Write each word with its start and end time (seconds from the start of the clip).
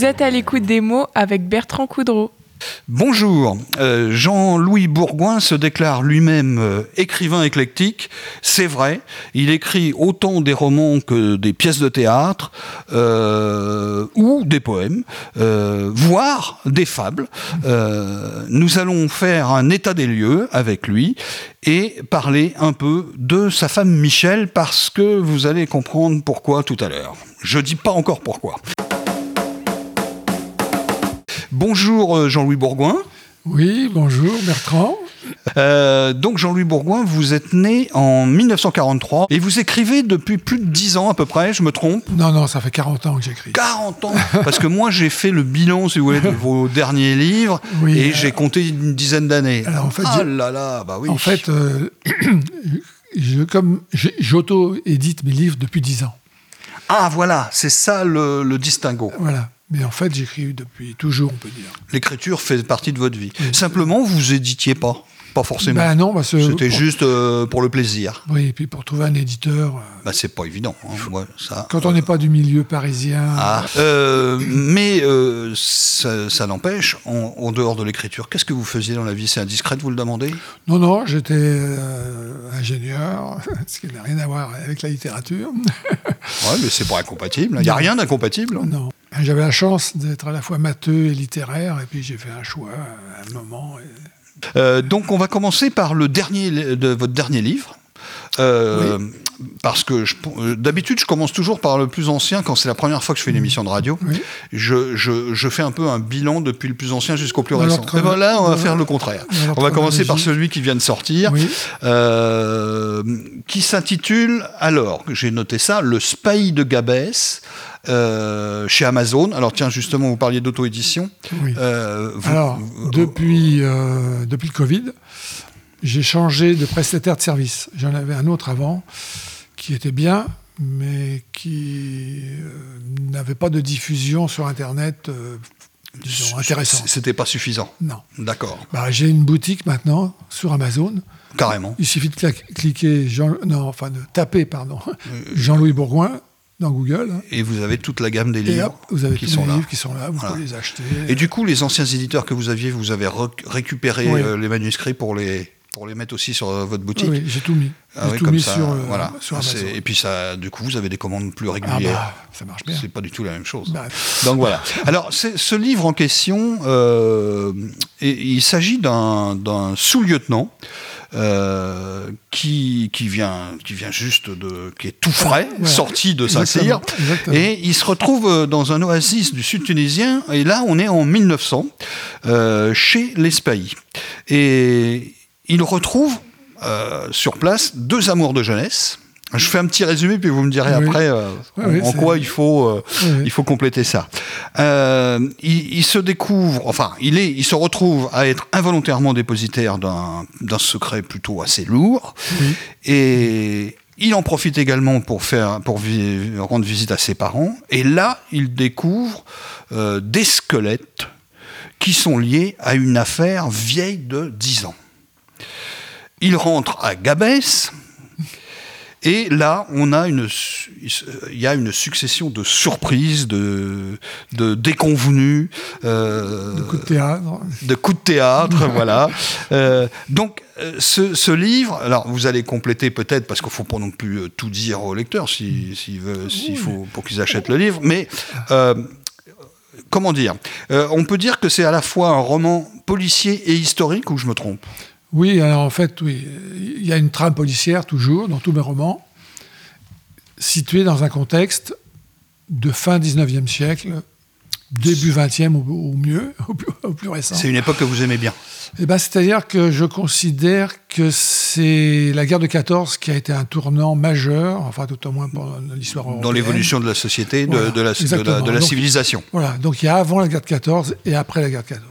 Vous 0.00 0.06
êtes 0.06 0.22
à 0.22 0.30
l'écoute 0.30 0.62
des 0.62 0.80
mots 0.80 1.08
avec 1.14 1.46
Bertrand 1.46 1.86
Coudreau. 1.86 2.30
Bonjour, 2.88 3.58
euh, 3.78 4.10
Jean-Louis 4.10 4.88
Bourgoin 4.88 5.40
se 5.40 5.54
déclare 5.54 6.02
lui-même 6.02 6.58
euh, 6.58 6.82
écrivain 6.96 7.42
éclectique. 7.42 8.08
C'est 8.40 8.66
vrai, 8.66 9.02
il 9.34 9.50
écrit 9.50 9.92
autant 9.94 10.40
des 10.40 10.54
romans 10.54 11.00
que 11.00 11.36
des 11.36 11.52
pièces 11.52 11.80
de 11.80 11.90
théâtre 11.90 12.50
euh, 12.94 14.06
ou 14.14 14.44
des 14.46 14.60
poèmes, 14.60 15.04
voire 15.36 16.60
des 16.64 16.86
fables. 16.86 17.28
nous 18.48 18.78
allons 18.78 19.06
faire 19.10 19.50
un 19.50 19.68
état 19.68 19.92
des 19.92 20.06
lieux 20.06 20.48
avec 20.50 20.88
lui 20.88 21.14
et 21.66 21.96
parler 22.08 22.54
un 22.58 22.72
peu 22.72 23.12
de 23.18 23.50
sa 23.50 23.68
femme 23.68 23.90
Michel 23.90 24.48
parce 24.48 24.88
que 24.88 25.18
vous 25.18 25.46
allez 25.46 25.66
comprendre 25.66 26.22
pourquoi 26.24 26.62
tout 26.62 26.78
à 26.80 26.88
l'heure. 26.88 27.16
Je 27.42 27.58
dis 27.58 27.76
pas 27.76 27.90
encore 27.90 28.20
pourquoi. 28.20 28.56
Bonjour 31.52 32.16
euh, 32.16 32.28
Jean-Louis 32.28 32.54
Bourgoin. 32.54 32.96
Oui, 33.44 33.90
bonjour 33.92 34.32
Bertrand. 34.44 34.96
Euh, 35.56 36.12
donc 36.12 36.38
Jean-Louis 36.38 36.62
Bourgoin, 36.62 37.02
vous 37.04 37.34
êtes 37.34 37.52
né 37.52 37.88
en 37.92 38.24
1943 38.24 39.26
et 39.30 39.40
vous 39.40 39.58
écrivez 39.58 40.04
depuis 40.04 40.38
plus 40.38 40.58
de 40.58 40.66
10 40.66 40.96
ans 40.96 41.10
à 41.10 41.14
peu 41.14 41.26
près, 41.26 41.52
je 41.52 41.64
me 41.64 41.72
trompe? 41.72 42.04
Non, 42.10 42.30
non, 42.30 42.46
ça 42.46 42.60
fait 42.60 42.70
40 42.70 43.06
ans 43.06 43.16
que 43.16 43.22
j'écris. 43.24 43.52
40 43.52 44.04
ans? 44.04 44.14
Parce 44.44 44.60
que 44.60 44.68
moi 44.68 44.90
j'ai 44.92 45.10
fait 45.10 45.32
le 45.32 45.42
bilan, 45.42 45.88
si 45.88 45.98
vous 45.98 46.04
voulez, 46.04 46.20
de 46.20 46.28
vos 46.28 46.68
derniers 46.74 47.16
livres 47.16 47.60
et 47.88 48.12
j'ai 48.12 48.30
compté 48.30 48.68
une 48.68 48.94
dizaine 48.94 49.26
d'années. 49.26 49.64
Alors 49.66 49.86
en 49.86 49.90
fait, 49.90 50.04
ah 50.06 50.22
là 50.22 50.52
là, 50.52 50.84
bah 50.84 50.98
oui. 51.00 51.08
En 51.08 51.18
fait, 51.18 51.48
euh, 51.48 51.90
je, 53.16 53.42
comme 53.42 53.80
j'auto-édite 53.92 55.24
mes 55.24 55.32
livres 55.32 55.56
depuis 55.58 55.80
10 55.80 56.04
ans. 56.04 56.14
Ah 56.88 57.08
voilà, 57.12 57.48
c'est 57.52 57.70
ça 57.70 58.04
le, 58.04 58.44
le 58.44 58.58
distinguo. 58.58 59.10
Voilà. 59.18 59.48
Mais 59.70 59.84
en 59.84 59.90
fait, 59.90 60.14
j'écris 60.14 60.52
depuis 60.52 60.94
toujours, 60.96 61.30
on 61.32 61.36
peut 61.36 61.50
dire. 61.50 61.70
L'écriture 61.92 62.40
fait 62.40 62.62
partie 62.62 62.92
de 62.92 62.98
votre 62.98 63.18
vie. 63.18 63.32
Simplement, 63.52 64.02
vous 64.02 64.32
éditiez 64.32 64.74
pas 64.74 65.04
pas 65.32 65.42
forcément. 65.42 65.80
Ben 65.80 65.94
non, 65.94 66.14
c'était 66.22 66.70
juste 66.70 67.02
euh, 67.02 67.46
pour 67.46 67.62
le 67.62 67.68
plaisir. 67.68 68.24
Oui, 68.30 68.46
et 68.46 68.52
puis 68.52 68.66
pour 68.66 68.84
trouver 68.84 69.04
un 69.04 69.14
éditeur. 69.14 69.76
Euh, 69.76 70.02
bah, 70.04 70.10
c'est 70.12 70.34
pas 70.34 70.44
évident. 70.44 70.74
Hein, 70.84 71.24
ça, 71.38 71.66
Quand 71.70 71.86
on 71.86 71.92
n'est 71.92 72.02
pas 72.02 72.18
du 72.18 72.28
milieu 72.28 72.64
parisien. 72.64 73.24
Ah, 73.36 73.64
euh, 73.76 74.40
mais 74.48 75.02
ça, 75.54 76.46
n'empêche, 76.46 76.96
en, 77.04 77.52
dehors 77.52 77.76
de 77.76 77.84
l'écriture, 77.84 78.28
qu'est-ce 78.28 78.44
que 78.44 78.52
vous 78.52 78.64
faisiez 78.64 78.94
dans 78.94 79.04
la 79.04 79.14
vie? 79.14 79.28
C'est 79.28 79.40
indiscret 79.40 79.76
de 79.76 79.82
vous 79.82 79.90
le 79.90 79.96
demander? 79.96 80.34
Non, 80.66 80.78
non, 80.78 81.06
j'étais 81.06 81.60
ingénieur, 82.52 83.38
ce 83.66 83.80
qui 83.80 83.86
n'a 83.88 84.02
rien 84.02 84.18
à 84.18 84.26
voir 84.26 84.52
avec 84.64 84.82
la 84.82 84.88
littérature. 84.88 85.50
oui, 85.54 86.58
mais 86.62 86.68
c'est 86.70 86.88
pas 86.88 86.98
incompatible. 86.98 87.58
Il 87.60 87.64
n'y 87.64 87.70
a 87.70 87.74
rien 87.74 87.96
d'incompatible. 87.96 88.58
Non. 88.64 88.90
J'avais 89.18 89.40
la 89.40 89.50
chance 89.50 89.96
d'être 89.96 90.28
à 90.28 90.32
la 90.32 90.40
fois 90.40 90.58
matheux 90.58 91.06
et 91.06 91.14
littéraire, 91.14 91.78
et 91.82 91.86
puis 91.86 92.02
j'ai 92.02 92.16
fait 92.16 92.30
un 92.30 92.42
choix 92.42 92.70
à 92.70 93.28
un 93.28 93.34
moment. 93.34 93.76
Euh, 94.56 94.82
donc 94.82 95.10
on 95.10 95.18
va 95.18 95.26
commencer 95.26 95.70
par 95.70 95.94
le 95.94 96.08
dernier 96.08 96.50
de 96.50 96.88
votre 96.88 97.12
dernier 97.12 97.42
livre. 97.42 97.76
Euh, 98.38 98.98
parce 99.62 99.82
que 99.84 100.04
euh, 100.38 100.54
d'habitude, 100.54 101.00
je 101.00 101.04
commence 101.04 101.32
toujours 101.32 101.60
par 101.60 101.78
le 101.78 101.88
plus 101.88 102.08
ancien 102.08 102.42
quand 102.42 102.54
c'est 102.54 102.68
la 102.68 102.74
première 102.74 103.02
fois 103.02 103.14
que 103.14 103.18
je 103.18 103.24
fais 103.24 103.30
une 103.30 103.36
émission 103.36 103.64
de 103.64 103.68
radio. 103.68 103.98
Je, 104.52 104.94
je, 104.94 105.48
fais 105.48 105.62
un 105.62 105.72
peu 105.72 105.88
un 105.88 105.98
bilan 105.98 106.40
depuis 106.40 106.68
le 106.68 106.74
plus 106.74 106.92
ancien 106.92 107.16
jusqu'au 107.16 107.42
plus 107.42 107.56
récent. 107.56 107.84
Et 107.96 108.00
voilà, 108.00 108.40
on 108.40 108.48
va 108.48 108.56
faire 108.56 108.76
le 108.76 108.84
contraire. 108.84 109.26
On 109.56 109.62
va 109.62 109.70
commencer 109.70 110.04
par 110.04 110.18
celui 110.18 110.48
qui 110.48 110.60
vient 110.60 110.76
de 110.76 110.80
sortir, 110.80 111.32
qui 113.46 113.60
s'intitule, 113.60 114.46
alors, 114.58 115.04
j'ai 115.10 115.30
noté 115.30 115.58
ça, 115.58 115.80
Le 115.80 115.98
Spy 115.98 116.52
de 116.52 116.62
Gabès. 116.62 117.42
Euh, 117.88 118.68
chez 118.68 118.84
Amazon. 118.84 119.32
Alors 119.32 119.52
tiens, 119.52 119.70
justement, 119.70 120.08
vous 120.08 120.16
parliez 120.16 120.40
d'auto-édition. 120.40 121.10
Euh, 121.56 122.12
Alors, 122.24 122.58
depuis, 122.92 123.62
euh, 123.62 124.26
depuis 124.26 124.48
le 124.48 124.52
Covid, 124.52 124.84
j'ai 125.82 126.02
changé 126.02 126.54
de 126.54 126.66
prestataire 126.66 127.16
de 127.16 127.22
service. 127.22 127.70
J'en 127.74 127.94
avais 127.94 128.14
un 128.14 128.26
autre 128.26 128.50
avant 128.50 128.82
qui 129.56 129.72
était 129.72 129.92
bien, 129.92 130.26
mais 130.58 131.24
qui 131.32 132.22
n'avait 133.10 133.34
pas 133.34 133.48
de 133.48 133.60
diffusion 133.60 134.28
sur 134.28 134.46
Internet 134.46 135.10
disons, 136.02 136.38
intéressante. 136.38 136.86
C'était 136.86 137.14
pas 137.14 137.24
suffisant 137.24 137.72
Non. 137.80 138.02
D'accord. 138.18 138.58
Bah, 138.74 138.90
j'ai 138.90 139.08
une 139.08 139.24
boutique 139.24 139.64
maintenant 139.64 140.14
sur 140.28 140.52
Amazon. 140.52 140.94
Carrément. 141.38 141.74
Il 141.78 141.86
suffit 141.86 142.10
de 142.10 142.14
cliquer, 142.54 143.08
Jean, 143.08 143.36
non, 143.46 143.68
enfin 143.68 143.88
de 143.88 144.00
taper, 144.12 144.44
pardon, 144.44 144.80
Jean-Louis 145.34 145.72
Bourgoin 145.72 146.20
dans 146.60 146.70
Google. 146.70 147.10
Hein. 147.12 147.22
Et 147.30 147.42
vous 147.42 147.62
avez 147.62 147.78
toute 147.78 148.00
la 148.00 148.10
gamme 148.10 148.32
des 148.32 148.42
livres 148.42 148.78
vous 148.90 149.04
avez 149.04 149.16
qui, 149.16 149.28
sont 149.28 149.42
les 149.42 149.48
là. 149.48 149.54
livres 149.56 149.66
qui 149.66 149.76
sont 149.76 149.94
là, 149.94 150.10
vous 150.10 150.20
pouvez 150.20 150.42
les 150.42 150.54
acheter. 150.54 150.82
Et 151.08 151.14
du 151.14 151.28
coup, 151.28 151.44
les 151.44 151.62
anciens 151.62 151.86
éditeurs 151.86 152.24
que 152.24 152.34
vous 152.34 152.50
aviez, 152.50 152.70
vous 152.70 152.90
avez 152.90 153.08
récupéré 153.46 154.06
euh, 154.08 154.36
les 154.36 154.48
manuscrits 154.48 154.94
pour 154.94 155.14
les, 155.14 155.50
pour 155.72 155.86
les 155.86 155.94
mettre 155.94 156.14
aussi 156.14 156.34
sur 156.34 156.50
euh, 156.50 156.64
votre 156.66 156.84
boutique 156.84 157.08
Oui, 157.10 157.22
j'ai 157.26 157.40
tout 157.40 157.54
mis. 157.54 157.70
Ah 157.96 158.08
j'ai 158.12 158.18
tout 158.18 158.30
mis 158.30 158.42
sur, 158.42 158.70
euh, 158.70 158.76
voilà. 158.86 159.12
sur 159.20 159.36
Amazon. 159.36 159.66
Et 159.74 159.80
puis, 159.80 159.94
ça, 159.94 160.36
du 160.36 160.50
coup, 160.50 160.62
vous 160.64 160.76
avez 160.76 160.90
des 160.90 160.98
commandes 160.98 161.34
plus 161.34 161.48
régulières. 161.48 161.98
Ah 161.98 162.14
bah, 162.14 162.28
ça 162.32 162.44
marche 162.44 162.64
bien. 162.64 162.76
C'est 162.78 162.88
pas 162.88 163.00
du 163.00 163.10
tout 163.10 163.24
la 163.24 163.32
même 163.32 163.46
chose. 163.46 163.70
Bah, 163.72 163.88
Donc 164.24 164.36
voilà. 164.36 164.62
Alors, 164.86 165.12
ce 165.12 165.54
livre 165.56 165.86
en 165.86 165.94
question, 165.94 166.58
il 168.02 168.42
s'agit 168.42 168.78
d'un 168.78 169.74
sous-lieutenant 169.76 170.52
euh, 171.12 172.08
qui, 172.30 172.88
qui, 172.92 173.08
vient, 173.08 173.58
qui 173.64 173.74
vient 173.74 173.90
juste 173.90 174.30
de. 174.30 174.72
qui 174.78 174.86
est 174.86 175.00
tout 175.00 175.10
frais, 175.10 175.48
sorti 175.64 176.14
de 176.14 176.28
Saint-Cyr. 176.28 176.80
Et 177.32 177.58
il 177.64 177.74
se 177.74 177.84
retrouve 177.84 178.28
euh, 178.28 178.46
dans 178.46 178.72
un 178.72 178.80
oasis 178.80 179.34
du 179.34 179.42
sud 179.42 179.64
tunisien. 179.64 180.22
Et 180.32 180.44
là, 180.44 180.62
on 180.68 180.78
est 180.78 180.86
en 180.86 181.04
1900, 181.04 181.66
euh, 182.26 182.72
chez 182.74 183.12
les 183.16 183.32
Spahis. 183.32 183.74
Et 184.28 185.14
il 185.46 185.62
retrouve 185.62 186.16
sur 187.10 187.38
place 187.38 187.74
deux 187.74 188.10
amours 188.10 188.34
de 188.34 188.42
jeunesse. 188.42 188.98
Je 189.32 189.46
fais 189.46 189.58
un 189.58 189.66
petit 189.66 189.84
résumé, 189.84 190.18
puis 190.18 190.30
vous 190.30 190.42
me 190.42 190.50
direz 190.50 190.72
après 190.72 191.08
euh, 191.08 191.30
en, 191.56 191.92
quoi 191.92 192.18
il 192.18 192.26
faut, 192.26 192.66
euh, 192.66 192.82
il 193.24 193.30
faut 193.30 193.44
compléter 193.44 193.84
ça. 193.84 194.08
Euh, 194.58 195.20
il, 195.40 195.84
se 195.84 195.98
découvre, 195.98 196.66
enfin, 196.66 196.92
il, 197.00 197.16
est, 197.16 197.30
il 197.30 197.44
se 197.44 197.54
retrouve 197.54 198.08
à 198.12 198.26
être 198.26 198.48
involontairement 198.52 199.14
dépositaire 199.14 199.78
d'un 199.78 200.26
secret 200.58 201.02
plutôt 201.02 201.42
assez 201.42 201.64
lourd. 201.64 202.14
Et 202.84 203.76
il 203.98 204.14
en 204.14 204.22
profite 204.22 204.58
également 204.58 205.00
pour, 205.00 205.22
faire, 205.22 205.60
pour 205.60 205.80
rendre 206.38 206.64
visite 206.64 206.90
à 206.90 206.98
ses 206.98 207.14
parents. 207.14 207.54
Et 207.70 207.84
là, 207.84 208.20
il 208.32 208.52
découvre 208.54 209.24
des 209.70 210.24
squelettes 210.24 211.06
qui 211.78 211.92
sont 211.92 212.18
liés 212.18 212.56
à 212.58 212.74
une 212.74 212.96
affaire 212.96 213.48
vieille 213.48 213.98
de 213.98 214.32
10 214.36 214.66
ans. 214.66 214.74
Il 216.20 216.36
rentre 216.36 216.78
à 216.84 216.94
Gabès, 216.96 217.72
et 219.02 219.30
là, 219.30 219.66
on 219.72 219.94
a 219.94 220.08
une, 220.08 220.28
il 220.82 221.40
y 221.40 221.46
a 221.46 221.54
une 221.54 221.72
succession 221.72 222.28
de 222.28 222.44
surprises, 222.44 223.26
de, 223.26 223.98
de 224.32 224.54
déconvenues, 224.54 225.48
euh, 225.84 226.54
de 226.54 226.62
coups 226.62 226.82
de 226.82 226.86
théâtre, 226.88 227.22
de 227.62 227.74
coups 227.74 227.98
de 227.98 228.02
théâtre, 228.02 228.68
voilà. 228.74 229.08
Euh, 229.52 229.88
donc, 230.10 230.42
euh, 230.58 230.74
ce, 230.78 231.14
ce, 231.14 231.30
livre, 231.30 231.80
alors 231.82 232.08
vous 232.08 232.26
allez 232.26 232.42
compléter 232.42 232.90
peut-être 232.90 233.26
parce 233.26 233.40
qu'il 233.40 233.50
faut 233.50 233.64
pas 233.64 233.78
non 233.78 233.90
plus 233.90 234.28
tout 234.36 234.50
dire 234.50 234.82
aux 234.82 234.92
lecteurs 234.92 235.30
s'il 235.30 235.74
si, 235.76 236.56
faut 236.56 236.86
pour 236.92 237.02
qu'ils 237.02 237.22
achètent 237.22 237.48
le 237.48 237.56
livre, 237.56 237.80
mais 237.82 238.06
comment 239.88 240.12
dire 240.12 240.34
On 240.68 241.04
peut 241.04 241.16
dire 241.16 241.40
que 241.40 241.48
c'est 241.48 241.64
à 241.64 241.70
la 241.70 241.80
fois 241.80 242.10
un 242.10 242.20
roman 242.20 242.70
policier 242.84 243.50
et 243.50 243.54
historique, 243.54 244.10
ou 244.10 244.18
je 244.18 244.26
me 244.26 244.34
trompe? 244.34 244.60
Oui, 245.12 245.40
alors 245.40 245.60
en 245.60 245.70
fait, 245.70 246.00
oui, 246.02 246.26
il 246.56 246.86
y 246.86 246.92
a 246.92 246.96
une 246.96 247.10
trame 247.10 247.34
policière 247.34 247.84
toujours 247.84 248.28
dans 248.28 248.38
tous 248.38 248.52
mes 248.52 248.60
romans, 248.60 249.06
située 250.38 250.84
dans 250.84 251.02
un 251.02 251.08
contexte 251.08 251.76
de 252.48 252.70
fin 252.70 252.98
19e 252.98 253.46
siècle, 253.48 254.02
début 254.70 255.10
20e 255.10 255.56
au, 255.56 255.94
mieux, 255.96 256.32
au 256.84 256.94
plus, 256.94 257.08
récent. 257.08 257.34
C'est 257.34 257.48
une 257.48 257.56
époque 257.56 257.78
que 257.78 257.84
vous 257.84 258.02
aimez 258.02 258.18
bien 258.18 258.32
eh 258.78 258.86
ben, 258.86 258.98
C'est-à-dire 258.98 259.48
que 259.48 259.72
je 259.72 259.84
considère 259.84 260.86
que 260.86 261.10
c'est 261.10 262.12
la 262.14 262.24
guerre 262.24 262.38
de 262.38 262.46
14 262.46 262.96
qui 262.96 263.10
a 263.10 263.16
été 263.16 263.32
un 263.32 263.44
tournant 263.44 263.96
majeur, 263.96 264.60
enfin 264.62 264.86
tout 264.86 265.08
au 265.08 265.12
moins 265.12 265.28
pour 265.28 265.58
l'histoire 265.74 266.04
européenne. 266.04 266.22
Dans 266.22 266.32
l'évolution 266.32 266.78
de 266.78 266.86
la 266.86 266.94
société, 266.94 267.48
de, 267.48 267.56
la, 267.56 267.70
de, 267.70 268.50
la, 268.50 268.60
civilisation. 268.60 269.24
Voilà, 269.32 269.58
donc 269.58 269.82
il 269.82 269.86
y 269.86 269.88
a 269.88 269.96
avant 269.96 270.20
la 270.20 270.28
guerre 270.28 270.40
de 270.40 270.46
14 270.46 270.96
et 271.04 271.16
après 271.16 271.42
la 271.42 271.50
guerre 271.50 271.62
de 271.62 271.68
14. 271.68 271.86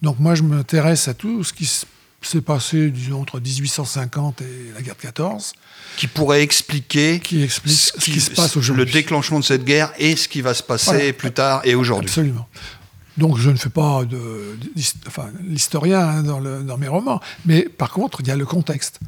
Donc 0.00 0.18
moi 0.18 0.34
je 0.34 0.42
m'intéresse 0.42 1.08
à 1.08 1.14
tout 1.14 1.44
ce 1.44 1.52
qui 1.52 1.66
se 1.66 1.84
s'est 2.26 2.40
passé, 2.40 2.90
disons, 2.90 3.20
entre 3.22 3.40
1850 3.40 4.42
et 4.42 4.72
la 4.74 4.82
guerre 4.82 4.96
de 4.96 5.02
14. 5.02 5.52
Qui 5.96 6.06
pourrait 6.06 6.42
expliquer, 6.42 7.20
qui 7.20 7.42
explique 7.42 7.74
ce 7.74 7.92
qui, 7.98 8.20
se 8.20 8.30
passe 8.30 8.56
aujourd'hui. 8.56 8.84
Le 8.84 8.90
déclenchement 8.90 9.40
de 9.40 9.44
cette 9.44 9.64
guerre 9.64 9.92
et 9.98 10.16
ce 10.16 10.28
qui 10.28 10.40
va 10.40 10.54
se 10.54 10.62
passer 10.62 11.12
plus 11.12 11.32
tard 11.32 11.62
et 11.64 11.74
aujourd'hui. 11.74 12.08
Absolument. 12.08 12.46
Donc 13.16 13.38
je 13.38 13.48
ne 13.50 13.56
fais 13.56 13.70
pas 13.70 14.04
de, 14.04 14.58
enfin, 15.06 15.30
l'historien 15.42 16.00
hein, 16.00 16.22
dans, 16.22 16.40
dans, 16.40 16.76
mes 16.76 16.88
romans, 16.88 17.20
mais 17.46 17.62
par 17.62 17.90
contre, 17.90 18.20
il 18.20 18.26
y 18.26 18.30
a 18.30 18.36
le 18.36 18.44
contexte. 18.44 19.00